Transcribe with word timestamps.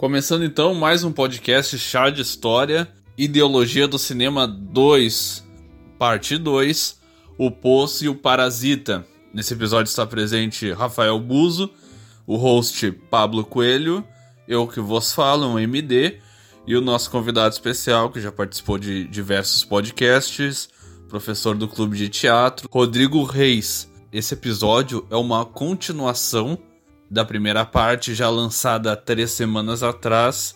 Começando 0.00 0.44
então 0.44 0.74
mais 0.74 1.04
um 1.04 1.12
podcast 1.12 1.78
Chá 1.78 2.08
de 2.08 2.22
História, 2.22 2.88
Ideologia 3.18 3.86
do 3.86 3.98
Cinema 3.98 4.48
2, 4.48 5.46
parte 5.98 6.38
2, 6.38 6.98
O 7.36 7.50
Poço 7.50 8.06
e 8.06 8.08
o 8.08 8.14
Parasita. 8.14 9.06
Nesse 9.34 9.52
episódio 9.52 9.90
está 9.90 10.06
presente 10.06 10.72
Rafael 10.72 11.20
Buzo, 11.20 11.70
o 12.26 12.36
host 12.36 12.90
Pablo 13.10 13.44
Coelho, 13.44 14.02
eu 14.48 14.66
que 14.66 14.80
vos 14.80 15.12
falo, 15.12 15.46
um 15.46 15.58
MD, 15.58 16.18
e 16.66 16.74
o 16.74 16.80
nosso 16.80 17.10
convidado 17.10 17.52
especial, 17.52 18.10
que 18.10 18.22
já 18.22 18.32
participou 18.32 18.78
de 18.78 19.06
diversos 19.06 19.66
podcasts, 19.66 20.70
professor 21.10 21.56
do 21.56 21.66
Clube 21.66 21.98
de 21.98 22.08
Teatro, 22.08 22.68
Rodrigo 22.72 23.24
Reis. 23.24 23.90
Esse 24.12 24.34
episódio 24.34 25.04
é 25.10 25.16
uma 25.16 25.44
continuação 25.44 26.56
da 27.10 27.24
primeira 27.24 27.66
parte, 27.66 28.14
já 28.14 28.30
lançada 28.30 28.96
três 28.96 29.32
semanas 29.32 29.82
atrás. 29.82 30.54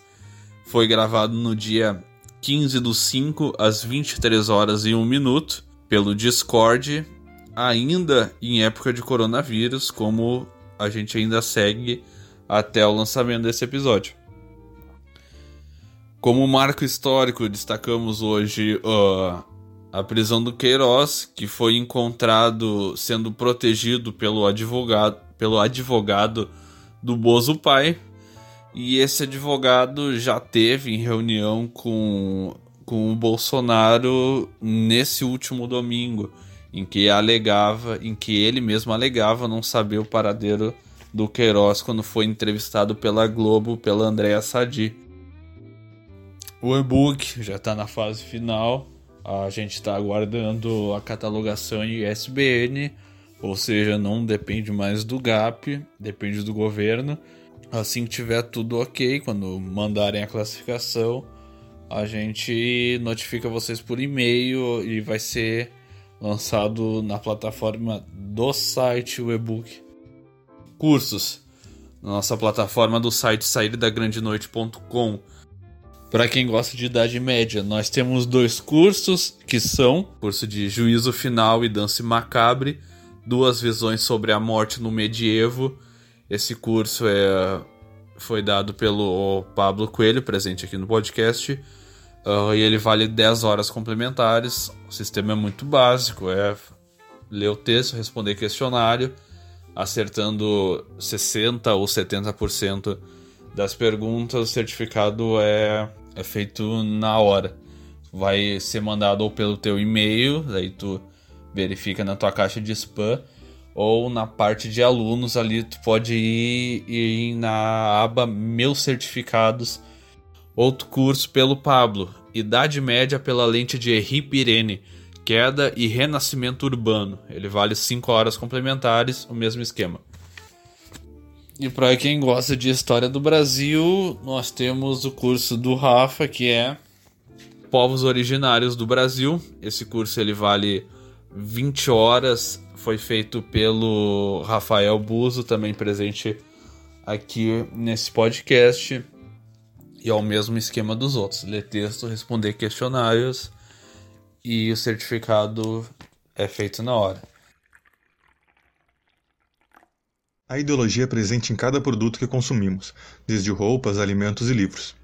Foi 0.64 0.86
gravado 0.86 1.34
no 1.34 1.56
dia 1.56 2.02
15 2.40 2.78
do 2.78 2.94
5, 2.94 3.54
às 3.58 3.82
23 3.82 4.48
horas 4.48 4.86
e 4.86 4.94
1 4.94 5.04
minuto, 5.04 5.64
pelo 5.88 6.14
Discord, 6.14 7.04
ainda 7.54 8.32
em 8.40 8.62
época 8.62 8.92
de 8.92 9.02
coronavírus, 9.02 9.90
como 9.90 10.46
a 10.78 10.88
gente 10.88 11.18
ainda 11.18 11.42
segue 11.42 12.04
até 12.48 12.86
o 12.86 12.94
lançamento 12.94 13.42
desse 13.42 13.64
episódio. 13.64 14.14
Como 16.20 16.46
marco 16.46 16.84
histórico, 16.84 17.48
destacamos 17.48 18.22
hoje 18.22 18.80
uh, 18.84 19.53
a 19.94 20.02
prisão 20.02 20.42
do 20.42 20.52
Queiroz, 20.52 21.24
que 21.36 21.46
foi 21.46 21.76
encontrado 21.76 22.96
sendo 22.96 23.30
protegido 23.30 24.12
pelo 24.12 24.44
advogado, 24.44 25.20
pelo 25.38 25.56
advogado 25.60 26.50
do 27.00 27.16
Bozo 27.16 27.56
Pai. 27.56 27.96
E 28.74 28.98
esse 28.98 29.22
advogado 29.22 30.18
já 30.18 30.40
teve 30.40 30.92
em 30.92 30.98
reunião 30.98 31.70
com, 31.72 32.56
com 32.84 33.12
o 33.12 33.14
Bolsonaro 33.14 34.50
nesse 34.60 35.24
último 35.24 35.68
domingo, 35.68 36.32
em 36.72 36.84
que 36.84 37.08
alegava, 37.08 37.96
em 38.02 38.16
que 38.16 38.34
ele 38.34 38.60
mesmo 38.60 38.92
alegava 38.92 39.46
não 39.46 39.62
saber 39.62 39.98
o 39.98 40.04
paradeiro 40.04 40.74
do 41.12 41.28
Queiroz 41.28 41.82
quando 41.82 42.02
foi 42.02 42.24
entrevistado 42.24 42.96
pela 42.96 43.28
Globo 43.28 43.76
pela 43.76 44.06
Andréa 44.06 44.42
Sadi. 44.42 44.92
O 46.60 46.76
e-book 46.76 47.40
já 47.44 47.54
está 47.54 47.76
na 47.76 47.86
fase 47.86 48.24
final. 48.24 48.92
A 49.24 49.48
gente 49.50 49.74
está 49.74 49.96
aguardando 49.96 50.92
a 50.94 51.00
catalogação 51.00 51.82
em 51.84 52.04
ISBN 52.10 52.92
ou 53.44 53.54
seja, 53.54 53.98
não 53.98 54.24
depende 54.24 54.72
mais 54.72 55.04
do 55.04 55.20
GAP, 55.20 55.84
depende 56.00 56.42
do 56.42 56.54
governo. 56.54 57.18
Assim 57.70 58.04
que 58.04 58.10
tiver 58.10 58.40
tudo 58.40 58.78
ok, 58.78 59.20
quando 59.20 59.60
mandarem 59.60 60.22
a 60.22 60.26
classificação, 60.26 61.26
a 61.90 62.06
gente 62.06 62.98
notifica 63.02 63.46
vocês 63.46 63.82
por 63.82 64.00
e-mail 64.00 64.82
e 64.82 64.98
vai 65.02 65.18
ser 65.18 65.70
lançado 66.18 67.02
na 67.02 67.18
plataforma 67.18 68.02
do 68.14 68.50
site 68.54 69.20
o 69.20 69.30
e-book. 69.30 69.82
Cursos. 70.78 71.42
Nossa 72.02 72.38
plataforma 72.38 72.98
do 72.98 73.10
site 73.10 73.44
saírdagrandeNoite.com. 73.44 75.18
Para 76.14 76.28
quem 76.28 76.46
gosta 76.46 76.76
de 76.76 76.84
idade 76.84 77.18
média, 77.18 77.60
nós 77.60 77.90
temos 77.90 78.24
dois 78.24 78.60
cursos 78.60 79.36
que 79.48 79.58
são 79.58 80.04
curso 80.20 80.46
de 80.46 80.68
Juízo 80.68 81.12
Final 81.12 81.64
e 81.64 81.68
Dança 81.68 82.04
Macabre 82.04 82.78
duas 83.26 83.60
visões 83.60 84.00
sobre 84.02 84.30
a 84.30 84.38
morte 84.38 84.80
no 84.80 84.92
medievo. 84.92 85.76
Esse 86.30 86.54
curso 86.54 87.08
é, 87.08 87.60
foi 88.16 88.42
dado 88.42 88.72
pelo 88.72 89.44
Pablo 89.56 89.88
Coelho, 89.88 90.22
presente 90.22 90.64
aqui 90.64 90.78
no 90.78 90.86
podcast. 90.86 91.60
Uh, 92.24 92.54
e 92.54 92.60
ele 92.60 92.78
vale 92.78 93.08
10 93.08 93.42
horas 93.42 93.68
complementares. 93.68 94.70
O 94.88 94.92
sistema 94.92 95.32
é 95.32 95.34
muito 95.34 95.64
básico: 95.64 96.30
é 96.30 96.54
ler 97.28 97.48
o 97.48 97.56
texto, 97.56 97.96
responder 97.96 98.36
questionário, 98.36 99.12
acertando 99.74 100.86
60% 100.96 101.76
ou 101.76 101.84
70% 101.86 102.98
das 103.52 103.74
perguntas. 103.74 104.40
O 104.40 104.46
certificado 104.46 105.40
é, 105.40 105.90
é 106.14 106.22
feito 106.22 106.82
na 106.82 107.18
hora. 107.18 107.56
Vai 108.12 108.60
ser 108.60 108.80
mandado 108.80 109.22
ou 109.22 109.30
pelo 109.30 109.56
teu 109.56 109.78
e-mail, 109.78 110.42
daí 110.42 110.70
tu 110.70 111.00
verifica 111.52 112.04
na 112.04 112.16
tua 112.16 112.30
caixa 112.30 112.60
de 112.60 112.72
spam 112.72 113.20
ou 113.74 114.08
na 114.08 114.26
parte 114.26 114.68
de 114.68 114.82
alunos 114.82 115.36
ali 115.36 115.64
tu 115.64 115.80
pode 115.80 116.14
ir, 116.14 116.84
ir 116.88 117.34
na 117.34 118.02
aba 118.02 118.26
meus 118.26 118.82
certificados 118.82 119.80
outro 120.54 120.86
curso 120.88 121.28
pelo 121.30 121.56
Pablo. 121.56 122.14
Idade 122.32 122.80
média 122.80 123.18
pela 123.18 123.46
lente 123.46 123.78
de 123.78 123.92
Henri 123.92 124.22
Pirene 124.22 124.82
queda 125.24 125.72
e 125.76 125.86
renascimento 125.86 126.66
urbano. 126.66 127.18
Ele 127.28 127.48
vale 127.48 127.74
5 127.74 128.12
horas 128.12 128.36
complementares 128.36 129.24
o 129.28 129.34
mesmo 129.34 129.62
esquema 129.62 130.00
e 131.58 131.68
para 131.68 131.96
quem 131.96 132.20
gosta 132.20 132.56
de 132.56 132.68
história 132.68 133.08
do 133.08 133.20
Brasil 133.20 134.18
nós 134.24 134.50
temos 134.50 135.04
o 135.04 135.10
curso 135.10 135.56
do 135.56 135.74
Rafa 135.74 136.26
que 136.26 136.50
é 136.50 136.76
povos 137.70 138.04
originários 138.04 138.76
do 138.76 138.86
Brasil 138.86 139.40
esse 139.62 139.84
curso 139.84 140.20
ele 140.20 140.32
vale 140.32 140.86
20 141.34 141.90
horas 141.90 142.64
foi 142.84 142.98
feito 142.98 143.40
pelo 143.40 144.42
Rafael 144.42 144.98
Buzo, 144.98 145.42
também 145.42 145.72
presente 145.72 146.36
aqui 147.06 147.66
nesse 147.72 148.10
podcast. 148.10 149.02
E 150.02 150.10
é 150.10 150.12
o 150.12 150.20
mesmo 150.20 150.58
esquema 150.58 150.94
dos 150.94 151.16
outros: 151.16 151.44
ler 151.44 151.66
texto, 151.66 152.06
responder 152.06 152.52
questionários 152.52 153.50
e 154.44 154.70
o 154.70 154.76
certificado 154.76 155.86
é 156.34 156.46
feito 156.46 156.82
na 156.82 156.94
hora. 156.94 157.22
A 160.54 160.58
ideologia 160.60 161.02
é 161.02 161.06
presente 161.08 161.52
em 161.52 161.56
cada 161.56 161.80
produto 161.80 162.16
que 162.16 162.28
consumimos, 162.28 162.94
desde 163.26 163.50
roupas, 163.50 163.98
alimentos 163.98 164.48
e 164.48 164.52
livros. 164.52 164.94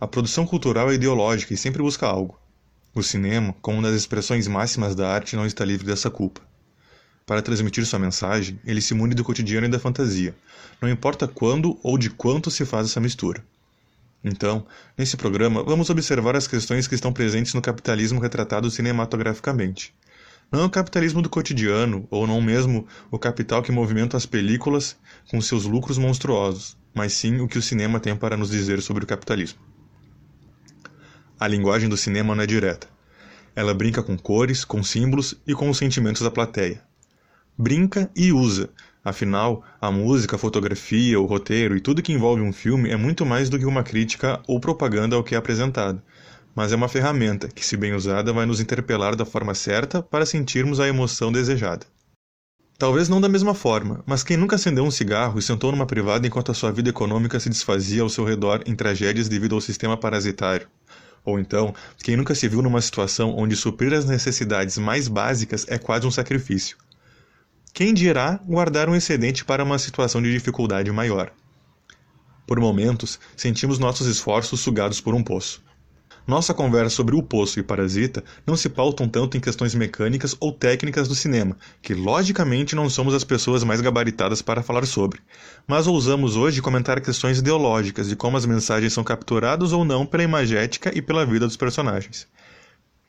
A 0.00 0.06
produção 0.06 0.46
cultural 0.46 0.90
é 0.90 0.94
ideológica 0.94 1.52
e 1.52 1.56
sempre 1.58 1.82
busca 1.82 2.06
algo. 2.06 2.40
O 2.94 3.02
cinema, 3.02 3.54
como 3.60 3.76
uma 3.76 3.88
das 3.88 3.98
expressões 3.98 4.48
máximas 4.48 4.94
da 4.94 5.06
arte, 5.06 5.36
não 5.36 5.44
está 5.44 5.66
livre 5.66 5.84
dessa 5.84 6.08
culpa. 6.08 6.40
Para 7.26 7.42
transmitir 7.42 7.84
sua 7.84 7.98
mensagem, 7.98 8.58
ele 8.64 8.80
se 8.80 8.94
mune 8.94 9.14
do 9.14 9.22
cotidiano 9.22 9.66
e 9.66 9.70
da 9.70 9.78
fantasia, 9.78 10.34
não 10.80 10.88
importa 10.88 11.28
quando 11.28 11.78
ou 11.82 11.98
de 11.98 12.08
quanto 12.08 12.50
se 12.50 12.64
faz 12.64 12.86
essa 12.86 12.98
mistura. 12.98 13.44
Então, 14.24 14.66
nesse 14.96 15.18
programa, 15.18 15.62
vamos 15.62 15.90
observar 15.90 16.36
as 16.36 16.48
questões 16.48 16.88
que 16.88 16.94
estão 16.94 17.12
presentes 17.12 17.52
no 17.52 17.60
capitalismo 17.60 18.18
retratado 18.18 18.70
cinematograficamente. 18.70 19.94
Não 20.50 20.60
é 20.60 20.64
o 20.64 20.70
capitalismo 20.70 21.20
do 21.20 21.28
cotidiano, 21.28 22.06
ou 22.08 22.26
não 22.26 22.40
mesmo 22.40 22.86
o 23.10 23.18
capital 23.18 23.62
que 23.62 23.72
movimenta 23.72 24.16
as 24.16 24.26
películas 24.26 24.96
com 25.28 25.40
seus 25.40 25.64
lucros 25.64 25.98
monstruosos, 25.98 26.76
mas 26.94 27.12
sim 27.12 27.40
o 27.40 27.48
que 27.48 27.58
o 27.58 27.62
cinema 27.62 27.98
tem 27.98 28.14
para 28.14 28.36
nos 28.36 28.50
dizer 28.50 28.80
sobre 28.80 29.04
o 29.04 29.06
capitalismo. 29.06 29.58
A 31.38 31.48
linguagem 31.48 31.88
do 31.88 31.96
cinema 31.96 32.34
não 32.34 32.44
é 32.44 32.46
direta. 32.46 32.88
Ela 33.54 33.74
brinca 33.74 34.02
com 34.02 34.16
cores, 34.16 34.64
com 34.64 34.82
símbolos 34.82 35.34
e 35.46 35.52
com 35.52 35.68
os 35.68 35.78
sentimentos 35.78 36.22
da 36.22 36.30
plateia. 36.30 36.82
Brinca 37.58 38.10
e 38.14 38.32
usa. 38.32 38.70
Afinal, 39.04 39.64
a 39.80 39.90
música, 39.90 40.36
a 40.36 40.38
fotografia, 40.38 41.20
o 41.20 41.26
roteiro 41.26 41.76
e 41.76 41.80
tudo 41.80 42.02
que 42.02 42.12
envolve 42.12 42.42
um 42.42 42.52
filme 42.52 42.90
é 42.90 42.96
muito 42.96 43.26
mais 43.26 43.50
do 43.50 43.58
que 43.58 43.64
uma 43.64 43.82
crítica 43.82 44.40
ou 44.46 44.60
propaganda 44.60 45.16
ao 45.16 45.24
que 45.24 45.34
é 45.34 45.38
apresentado. 45.38 46.00
Mas 46.56 46.72
é 46.72 46.76
uma 46.76 46.88
ferramenta 46.88 47.48
que, 47.48 47.64
se 47.64 47.76
bem 47.76 47.92
usada, 47.92 48.32
vai 48.32 48.46
nos 48.46 48.60
interpelar 48.60 49.14
da 49.14 49.26
forma 49.26 49.54
certa 49.54 50.02
para 50.02 50.24
sentirmos 50.24 50.80
a 50.80 50.88
emoção 50.88 51.30
desejada. 51.30 51.86
Talvez 52.78 53.10
não 53.10 53.20
da 53.20 53.28
mesma 53.28 53.54
forma, 53.54 54.02
mas 54.06 54.22
quem 54.22 54.38
nunca 54.38 54.56
acendeu 54.56 54.82
um 54.82 54.90
cigarro 54.90 55.38
e 55.38 55.42
sentou 55.42 55.70
numa 55.70 55.84
privada 55.84 56.26
enquanto 56.26 56.50
a 56.50 56.54
sua 56.54 56.72
vida 56.72 56.88
econômica 56.88 57.38
se 57.38 57.50
desfazia 57.50 58.00
ao 58.00 58.08
seu 58.08 58.24
redor 58.24 58.62
em 58.64 58.74
tragédias 58.74 59.28
devido 59.28 59.54
ao 59.54 59.60
sistema 59.60 59.98
parasitário? 59.98 60.66
Ou 61.26 61.38
então, 61.38 61.74
quem 62.02 62.16
nunca 62.16 62.34
se 62.34 62.48
viu 62.48 62.62
numa 62.62 62.80
situação 62.80 63.36
onde 63.36 63.54
suprir 63.54 63.92
as 63.92 64.06
necessidades 64.06 64.78
mais 64.78 65.08
básicas 65.08 65.66
é 65.68 65.76
quase 65.76 66.06
um 66.06 66.10
sacrifício? 66.10 66.78
Quem 67.74 67.92
dirá 67.92 68.40
guardar 68.46 68.88
um 68.88 68.96
excedente 68.96 69.44
para 69.44 69.62
uma 69.62 69.78
situação 69.78 70.22
de 70.22 70.32
dificuldade 70.32 70.90
maior? 70.90 71.30
Por 72.46 72.58
momentos, 72.60 73.20
sentimos 73.36 73.78
nossos 73.78 74.06
esforços 74.06 74.60
sugados 74.60 75.02
por 75.02 75.14
um 75.14 75.22
poço. 75.22 75.65
Nossa 76.26 76.52
conversa 76.52 76.96
sobre 76.96 77.14
o 77.14 77.22
poço 77.22 77.60
e 77.60 77.62
parasita 77.62 78.24
não 78.44 78.56
se 78.56 78.68
pautam 78.68 79.08
tanto 79.08 79.36
em 79.36 79.40
questões 79.40 79.76
mecânicas 79.76 80.34
ou 80.40 80.52
técnicas 80.52 81.06
do 81.06 81.14
cinema, 81.14 81.56
que 81.80 81.94
logicamente 81.94 82.74
não 82.74 82.90
somos 82.90 83.14
as 83.14 83.22
pessoas 83.22 83.62
mais 83.62 83.80
gabaritadas 83.80 84.42
para 84.42 84.60
falar 84.60 84.84
sobre, 84.86 85.20
mas 85.68 85.86
ousamos 85.86 86.34
hoje 86.34 86.60
comentar 86.60 87.00
questões 87.00 87.38
ideológicas 87.38 88.08
de 88.08 88.16
como 88.16 88.36
as 88.36 88.44
mensagens 88.44 88.92
são 88.92 89.04
capturadas 89.04 89.72
ou 89.72 89.84
não 89.84 90.04
pela 90.04 90.24
imagética 90.24 90.90
e 90.92 91.00
pela 91.00 91.24
vida 91.24 91.46
dos 91.46 91.56
personagens. 91.56 92.26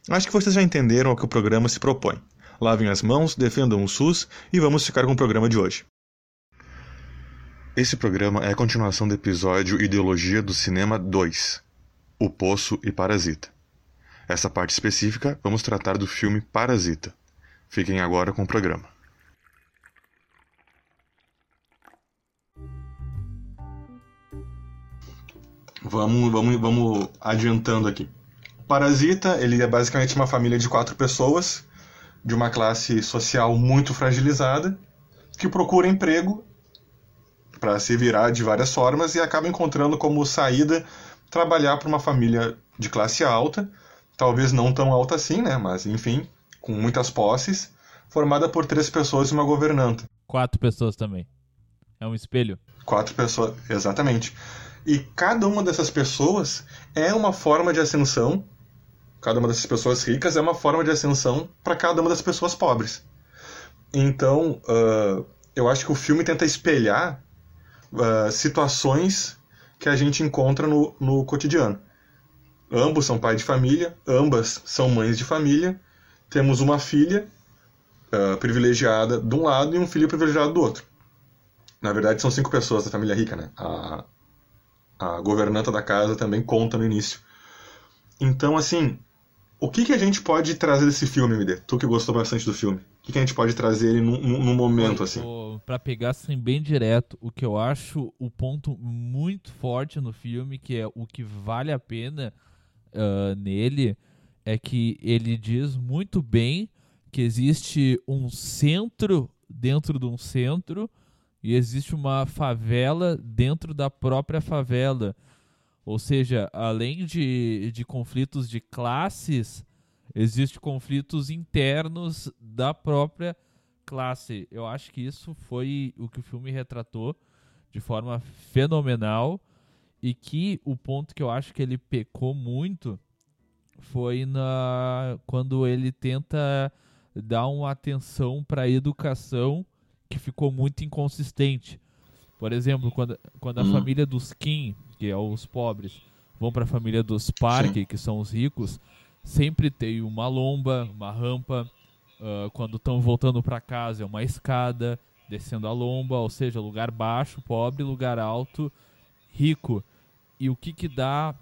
Acho 0.07 0.27
que 0.27 0.33
vocês 0.33 0.53
já 0.53 0.61
entenderam 0.61 1.09
ao 1.09 1.15
que 1.15 1.25
o 1.25 1.27
programa 1.27 1.67
se 1.67 1.79
propõe. 1.79 2.21
Lavem 2.61 2.87
as 2.87 3.01
mãos, 3.01 3.35
defendam 3.35 3.83
o 3.83 3.89
SUS 3.89 4.27
e 4.53 4.59
vamos 4.59 4.85
ficar 4.85 5.05
com 5.05 5.13
o 5.13 5.17
programa 5.17 5.49
de 5.49 5.57
hoje. 5.57 5.85
Esse 7.75 7.95
programa 7.95 8.45
é 8.45 8.51
a 8.51 8.55
continuação 8.55 9.07
do 9.07 9.15
episódio 9.15 9.81
Ideologia 9.81 10.41
do 10.41 10.53
Cinema 10.53 10.99
2 10.99 11.66
O 12.19 12.31
Poço 12.31 12.79
e 12.83 12.91
Parasita. 12.91 13.49
Essa 14.27 14.49
parte 14.49 14.71
específica 14.71 15.39
vamos 15.43 15.61
tratar 15.61 15.97
do 15.97 16.07
filme 16.07 16.41
Parasita. 16.41 17.13
Fiquem 17.69 17.99
agora 17.99 18.33
com 18.33 18.41
o 18.41 18.47
programa. 18.47 18.89
Vamos, 25.83 26.31
vamos, 26.31 26.59
vamos 26.59 27.09
adiantando 27.21 27.87
aqui. 27.87 28.09
Parasita, 28.67 29.37
ele 29.39 29.61
é 29.61 29.67
basicamente 29.67 30.15
uma 30.15 30.25
família 30.25 30.57
de 30.57 30.67
quatro 30.67 30.95
pessoas, 30.95 31.65
de 32.25 32.33
uma 32.33 32.49
classe 32.49 33.01
social 33.03 33.55
muito 33.55 33.93
fragilizada, 33.93 34.77
que 35.37 35.47
procura 35.47 35.87
emprego 35.87 36.43
para 37.59 37.79
se 37.79 37.95
virar 37.95 38.31
de 38.31 38.43
várias 38.43 38.73
formas 38.73 39.15
e 39.15 39.21
acaba 39.21 39.47
encontrando 39.47 39.97
como 39.97 40.25
saída 40.25 40.83
trabalhar 41.29 41.77
para 41.77 41.87
uma 41.87 41.99
família 41.99 42.57
de 42.77 42.89
classe 42.89 43.23
alta, 43.23 43.69
talvez 44.15 44.51
não 44.51 44.73
tão 44.73 44.91
alta 44.91 45.15
assim, 45.15 45.41
né? 45.41 45.57
Mas 45.57 45.85
enfim, 45.85 46.27
com 46.61 46.73
muitas 46.73 47.09
posses, 47.09 47.71
formada 48.09 48.49
por 48.49 48.65
três 48.65 48.89
pessoas 48.89 49.29
e 49.29 49.33
uma 49.33 49.43
governanta. 49.43 50.05
Quatro 50.25 50.59
pessoas 50.59 50.95
também. 50.95 51.27
É 51.99 52.07
um 52.07 52.13
espelho. 52.13 52.59
Quatro 52.85 53.13
pessoas, 53.15 53.53
exatamente. 53.69 54.33
E 54.85 54.99
cada 55.15 55.47
uma 55.47 55.63
dessas 55.63 55.89
pessoas 55.89 56.63
é 56.95 57.13
uma 57.13 57.33
forma 57.33 57.73
de 57.73 57.79
ascensão. 57.79 58.43
Cada 59.19 59.39
uma 59.39 59.47
dessas 59.47 59.65
pessoas 59.65 60.03
ricas 60.03 60.37
é 60.37 60.41
uma 60.41 60.53
forma 60.53 60.83
de 60.83 60.91
ascensão 60.91 61.49
para 61.63 61.75
cada 61.75 62.01
uma 62.01 62.09
das 62.09 62.21
pessoas 62.21 62.55
pobres. 62.55 63.03
Então, 63.93 64.61
uh, 64.67 65.25
eu 65.55 65.67
acho 65.67 65.85
que 65.85 65.91
o 65.91 65.95
filme 65.95 66.23
tenta 66.23 66.45
espelhar 66.45 67.21
uh, 67.91 68.31
situações 68.31 69.36
que 69.79 69.89
a 69.89 69.95
gente 69.95 70.23
encontra 70.23 70.67
no, 70.67 70.95
no 70.99 71.23
cotidiano. 71.25 71.79
Ambos 72.71 73.05
são 73.05 73.17
pais 73.17 73.37
de 73.37 73.43
família, 73.43 73.97
ambas 74.05 74.61
são 74.65 74.89
mães 74.89 75.17
de 75.17 75.23
família. 75.23 75.79
Temos 76.29 76.59
uma 76.59 76.79
filha 76.79 77.27
uh, 78.11 78.37
privilegiada 78.37 79.19
de 79.19 79.35
um 79.35 79.43
lado 79.43 79.75
e 79.75 79.79
um 79.79 79.87
filho 79.87 80.07
privilegiado 80.07 80.53
do 80.53 80.61
outro. 80.61 80.83
Na 81.81 81.93
verdade, 81.93 82.21
são 82.21 82.31
cinco 82.31 82.49
pessoas 82.49 82.85
da 82.85 82.91
família 82.91 83.15
rica, 83.15 83.35
né? 83.35 83.51
A, 83.55 84.03
a 84.99 85.21
governanta 85.21 85.71
da 85.71 85.81
casa 85.81 86.15
também 86.15 86.41
conta 86.41 86.77
no 86.77 86.83
início. 86.83 87.19
Então, 88.19 88.57
assim, 88.57 88.99
o 89.59 89.69
que, 89.69 89.85
que 89.85 89.93
a 89.93 89.97
gente 89.97 90.21
pode 90.21 90.55
trazer 90.55 90.85
desse 90.85 91.05
filme, 91.07 91.35
MD? 91.35 91.57
Tu 91.57 91.77
que 91.77 91.85
gostou 91.85 92.13
bastante 92.13 92.45
do 92.45 92.53
filme. 92.53 92.81
O 93.07 93.09
que, 93.09 93.13
que 93.13 93.19
a 93.19 93.21
gente 93.21 93.33
pode 93.33 93.53
trazer 93.53 93.91
ele 93.91 94.01
num, 94.01 94.19
num 94.19 94.53
momento, 94.53 95.01
assim? 95.01 95.21
Para 95.65 95.79
pegar 95.79 96.09
assim 96.09 96.37
bem 96.37 96.61
direto, 96.61 97.17
o 97.21 97.31
que 97.31 97.45
eu 97.45 97.57
acho 97.57 98.13
o 98.19 98.29
ponto 98.29 98.77
muito 98.77 99.49
forte 99.53 100.01
no 100.01 100.11
filme, 100.11 100.59
que 100.59 100.75
é 100.75 100.85
o 100.93 101.07
que 101.07 101.23
vale 101.23 101.71
a 101.71 101.79
pena 101.79 102.33
uh, 102.93 103.33
nele, 103.35 103.97
é 104.43 104.57
que 104.57 104.97
ele 105.01 105.37
diz 105.37 105.77
muito 105.77 106.21
bem 106.21 106.69
que 107.09 107.21
existe 107.21 107.97
um 108.05 108.29
centro 108.29 109.29
dentro 109.49 109.97
de 109.97 110.05
um 110.05 110.17
centro 110.17 110.89
e 111.41 111.55
existe 111.55 111.95
uma 111.95 112.25
favela 112.25 113.17
dentro 113.17 113.73
da 113.73 113.89
própria 113.89 114.41
favela. 114.41 115.15
Ou 115.85 115.97
seja, 115.97 116.49
além 116.51 117.05
de, 117.05 117.71
de 117.71 117.85
conflitos 117.85 118.49
de 118.49 118.59
classes, 118.59 119.65
existem 120.17 120.59
conflitos 120.59 121.29
internos 121.29 122.31
da 122.41 122.73
própria 122.73 123.37
classe. 123.85 124.47
Eu 124.51 124.65
acho 124.65 124.91
que 124.91 125.01
isso 125.01 125.35
foi 125.35 125.93
o 125.95 126.09
que 126.09 126.19
o 126.19 126.23
filme 126.23 126.49
retratou 126.49 127.15
de 127.71 127.79
forma 127.79 128.19
fenomenal 128.19 129.39
e 130.01 130.15
que 130.15 130.59
o 130.65 130.75
ponto 130.75 131.13
que 131.13 131.21
eu 131.21 131.29
acho 131.29 131.53
que 131.53 131.61
ele 131.61 131.77
pecou 131.77 132.33
muito 132.33 132.99
foi 133.77 134.25
na 134.25 135.19
quando 135.27 135.67
ele 135.67 135.91
tenta 135.91 136.73
dar 137.15 137.47
uma 137.47 137.69
atenção 137.69 138.43
para 138.43 138.63
a 138.63 138.69
educação 138.69 139.63
que 140.09 140.17
ficou 140.17 140.51
muito 140.51 140.83
inconsistente. 140.83 141.79
Por 142.39 142.51
exemplo, 142.51 142.91
quando, 142.91 143.19
quando 143.39 143.59
a 143.59 143.63
hum. 143.63 143.71
família 143.71 144.05
dos 144.05 144.33
Kim, 144.33 144.75
que 144.97 145.07
é 145.07 145.15
os 145.15 145.45
pobres, 145.45 146.01
vão 146.39 146.51
para 146.51 146.63
a 146.63 146.67
família 146.67 147.03
dos 147.03 147.29
Park, 147.29 147.73
Sim. 147.73 147.85
que 147.85 147.97
são 147.97 148.19
os 148.19 148.31
ricos, 148.31 148.79
sempre 149.27 149.69
tem 149.69 150.01
uma 150.01 150.27
lomba, 150.27 150.89
uma 150.91 151.11
rampa. 151.11 151.69
Uh, 152.19 152.49
quando 152.51 152.77
estão 152.77 152.99
voltando 152.99 153.43
para 153.43 153.61
casa, 153.61 154.01
é 154.01 154.05
uma 154.05 154.23
escada, 154.23 154.97
descendo 155.29 155.67
a 155.67 155.71
lomba, 155.71 156.17
ou 156.17 156.29
seja, 156.29 156.59
lugar 156.59 156.89
baixo, 156.89 157.41
pobre, 157.41 157.83
lugar 157.83 158.17
alto, 158.17 158.71
rico. 159.31 159.83
E 160.39 160.49
o 160.49 160.55
que 160.55 160.71
que 160.71 160.87
dá 160.87 161.35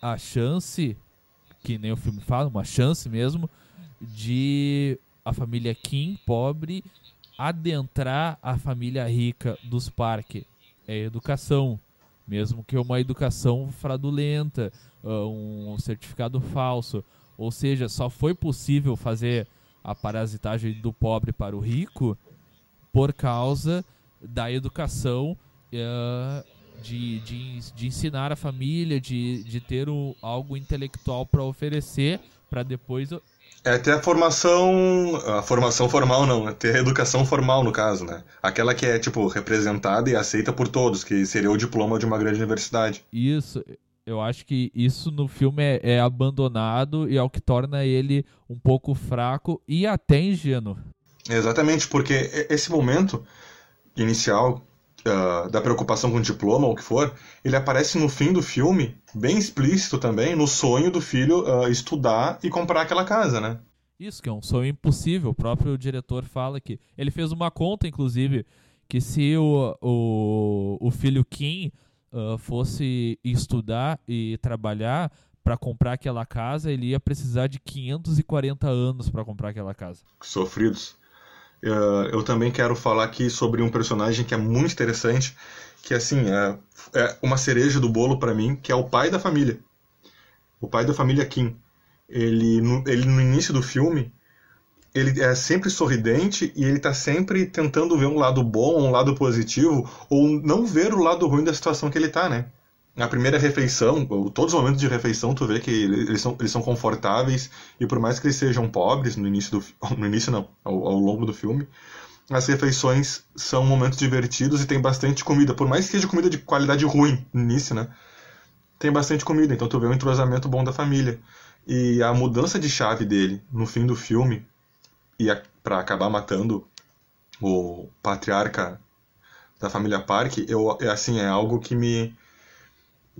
a 0.00 0.16
chance, 0.16 0.96
que 1.62 1.78
nem 1.78 1.92
o 1.92 1.96
filme 1.96 2.20
fala, 2.20 2.48
uma 2.48 2.64
chance 2.64 3.08
mesmo, 3.08 3.48
de 4.00 4.98
a 5.24 5.32
família 5.32 5.74
Kim, 5.74 6.18
pobre, 6.24 6.82
adentrar 7.36 8.38
a 8.42 8.58
família 8.58 9.06
rica 9.06 9.58
dos 9.62 9.88
parques. 9.88 10.44
É 10.86 10.96
educação, 10.96 11.78
mesmo 12.28 12.62
que 12.62 12.76
uma 12.76 13.00
educação 13.00 13.72
fraudulenta, 13.72 14.70
ah, 15.02 15.26
um 15.26 15.76
certificado 15.78 16.40
falso. 16.40 17.02
Ou 17.36 17.50
seja, 17.50 17.88
só 17.88 18.10
foi 18.10 18.34
possível 18.34 18.96
fazer 18.96 19.46
a 19.82 19.94
parasitagem 19.94 20.74
do 20.74 20.92
pobre 20.92 21.32
para 21.32 21.56
o 21.56 21.60
rico 21.60 22.18
por 22.92 23.12
causa 23.12 23.84
da 24.20 24.50
educação 24.50 25.36
uh, 25.72 26.44
de, 26.82 27.20
de, 27.20 27.72
de 27.72 27.86
ensinar 27.86 28.32
a 28.32 28.36
família, 28.36 29.00
de, 29.00 29.42
de 29.44 29.60
ter 29.60 29.88
o, 29.88 30.16
algo 30.20 30.56
intelectual 30.56 31.24
para 31.24 31.42
oferecer, 31.42 32.20
para 32.50 32.62
depois 32.62 33.10
é 33.64 33.78
ter 33.78 33.92
a 33.92 34.02
formação. 34.02 35.16
A 35.26 35.42
formação 35.42 35.88
formal 35.88 36.26
não, 36.26 36.48
é 36.48 36.52
ter 36.52 36.76
a 36.76 36.78
educação 36.78 37.24
formal 37.24 37.62
no 37.62 37.72
caso, 37.72 38.04
né? 38.04 38.22
Aquela 38.42 38.74
que 38.74 38.86
é, 38.86 38.98
tipo, 38.98 39.26
representada 39.26 40.10
e 40.10 40.16
aceita 40.16 40.52
por 40.52 40.68
todos, 40.68 41.04
que 41.04 41.26
seria 41.26 41.50
o 41.50 41.56
diploma 41.56 41.98
de 41.98 42.06
uma 42.06 42.18
grande 42.18 42.38
universidade. 42.38 43.04
Isso. 43.12 43.64
Eu 44.06 44.22
acho 44.22 44.46
que 44.46 44.72
isso 44.74 45.10
no 45.10 45.28
filme 45.28 45.62
é, 45.62 45.80
é 45.82 46.00
abandonado 46.00 47.10
e 47.10 47.18
é 47.18 47.22
o 47.22 47.28
que 47.28 47.42
torna 47.42 47.84
ele 47.84 48.24
um 48.48 48.58
pouco 48.58 48.94
fraco 48.94 49.60
e 49.68 49.86
até 49.86 50.18
ingênuo. 50.18 50.78
Exatamente, 51.28 51.86
porque 51.86 52.46
esse 52.48 52.70
momento 52.70 53.22
inicial 53.94 54.62
uh, 55.06 55.50
da 55.50 55.60
preocupação 55.60 56.10
com 56.10 56.18
o 56.18 56.22
diploma 56.22 56.66
ou 56.66 56.72
o 56.72 56.76
que 56.76 56.82
for, 56.82 57.14
ele 57.44 57.56
aparece 57.56 57.98
no 57.98 58.08
fim 58.08 58.32
do 58.32 58.42
filme, 58.42 58.96
bem 59.14 59.38
explícito 59.38 59.98
também, 59.98 60.34
no 60.34 60.46
sonho 60.46 60.90
do 60.90 61.00
filho 61.00 61.44
uh, 61.44 61.68
estudar 61.68 62.38
e 62.42 62.50
comprar 62.50 62.82
aquela 62.82 63.04
casa, 63.04 63.40
né? 63.40 63.58
Isso, 63.98 64.22
que 64.22 64.28
é 64.28 64.32
um 64.32 64.42
sonho 64.42 64.68
impossível. 64.68 65.30
O 65.30 65.34
próprio 65.34 65.76
diretor 65.76 66.24
fala 66.24 66.60
que. 66.60 66.78
Ele 66.96 67.10
fez 67.10 67.32
uma 67.32 67.50
conta, 67.50 67.88
inclusive, 67.88 68.46
que 68.88 69.00
se 69.00 69.36
o, 69.36 69.76
o, 69.82 70.78
o 70.80 70.90
filho 70.92 71.24
Kim 71.24 71.72
uh, 72.12 72.38
fosse 72.38 73.18
estudar 73.24 73.98
e 74.06 74.38
trabalhar 74.38 75.10
para 75.42 75.56
comprar 75.56 75.94
aquela 75.94 76.24
casa, 76.24 76.70
ele 76.70 76.88
ia 76.88 77.00
precisar 77.00 77.48
de 77.48 77.58
540 77.58 78.68
anos 78.68 79.10
para 79.10 79.24
comprar 79.24 79.48
aquela 79.48 79.74
casa. 79.74 80.02
Sofridos. 80.22 80.96
Uh, 81.62 82.08
eu 82.12 82.22
também 82.22 82.52
quero 82.52 82.76
falar 82.76 83.04
aqui 83.04 83.28
sobre 83.28 83.62
um 83.62 83.70
personagem 83.70 84.24
que 84.24 84.34
é 84.34 84.36
muito 84.36 84.72
interessante, 84.72 85.36
que 85.82 85.92
assim 85.92 86.30
é, 86.30 86.58
é 86.94 87.16
uma 87.22 87.36
cereja 87.36 87.80
do 87.80 87.88
bolo 87.88 88.18
para 88.18 88.34
mim, 88.34 88.56
que 88.56 88.70
é 88.70 88.74
o 88.74 88.84
pai 88.84 89.10
da 89.10 89.18
família, 89.18 89.58
o 90.60 90.68
pai 90.68 90.84
da 90.84 90.94
família 90.94 91.26
Kim. 91.26 91.56
Ele 92.08 92.60
no, 92.60 92.84
ele 92.86 93.04
no 93.04 93.20
início 93.20 93.52
do 93.52 93.62
filme 93.62 94.12
ele 94.94 95.20
é 95.20 95.34
sempre 95.34 95.70
sorridente 95.70 96.52
e 96.56 96.64
ele 96.64 96.78
está 96.78 96.94
sempre 96.94 97.46
tentando 97.46 97.96
ver 97.96 98.06
um 98.06 98.18
lado 98.18 98.42
bom, 98.42 98.80
um 98.80 98.90
lado 98.90 99.14
positivo, 99.14 99.88
ou 100.08 100.28
não 100.40 100.66
ver 100.66 100.92
o 100.94 101.02
lado 101.02 101.26
ruim 101.26 101.44
da 101.44 101.54
situação 101.54 101.90
que 101.90 101.98
ele 101.98 102.06
está, 102.06 102.28
né? 102.28 102.46
Na 102.98 103.06
primeira 103.06 103.38
refeição, 103.38 104.04
todos 104.34 104.52
os 104.52 104.58
momentos 104.58 104.80
de 104.80 104.88
refeição, 104.88 105.32
tu 105.32 105.46
vê 105.46 105.60
que 105.60 105.70
eles 105.70 106.20
são, 106.20 106.36
eles 106.40 106.50
são 106.50 106.60
confortáveis 106.60 107.48
e 107.78 107.86
por 107.86 108.00
mais 108.00 108.18
que 108.18 108.26
eles 108.26 108.34
sejam 108.34 108.68
pobres 108.68 109.14
no 109.14 109.28
início 109.28 109.52
do 109.52 109.64
no 109.96 110.04
início 110.04 110.32
não, 110.32 110.48
ao, 110.64 110.84
ao 110.84 110.98
longo 110.98 111.24
do 111.24 111.32
filme, 111.32 111.68
as 112.28 112.48
refeições 112.48 113.22
são 113.36 113.64
momentos 113.64 113.96
divertidos 113.96 114.60
e 114.64 114.66
tem 114.66 114.80
bastante 114.80 115.24
comida, 115.24 115.54
por 115.54 115.68
mais 115.68 115.86
que 115.86 115.92
seja 115.92 116.08
comida 116.08 116.28
de 116.28 116.38
qualidade 116.38 116.84
ruim 116.84 117.24
no 117.32 117.40
início, 117.40 117.72
né? 117.72 117.88
Tem 118.80 118.90
bastante 118.90 119.24
comida, 119.24 119.54
então 119.54 119.68
tu 119.68 119.78
vê 119.78 119.86
um 119.86 119.92
entrosamento 119.92 120.48
bom 120.48 120.64
da 120.64 120.72
família. 120.72 121.20
E 121.68 122.02
a 122.02 122.12
mudança 122.12 122.58
de 122.58 122.68
chave 122.68 123.04
dele 123.04 123.40
no 123.52 123.66
fim 123.66 123.86
do 123.86 123.94
filme 123.94 124.44
e 125.20 125.28
para 125.62 125.78
acabar 125.78 126.10
matando 126.10 126.66
o 127.40 127.88
patriarca 128.02 128.80
da 129.60 129.70
família 129.70 130.00
Park, 130.00 130.38
eu 130.48 130.76
é 130.80 130.88
assim, 130.88 131.20
é 131.20 131.26
algo 131.26 131.60
que 131.60 131.76
me 131.76 132.14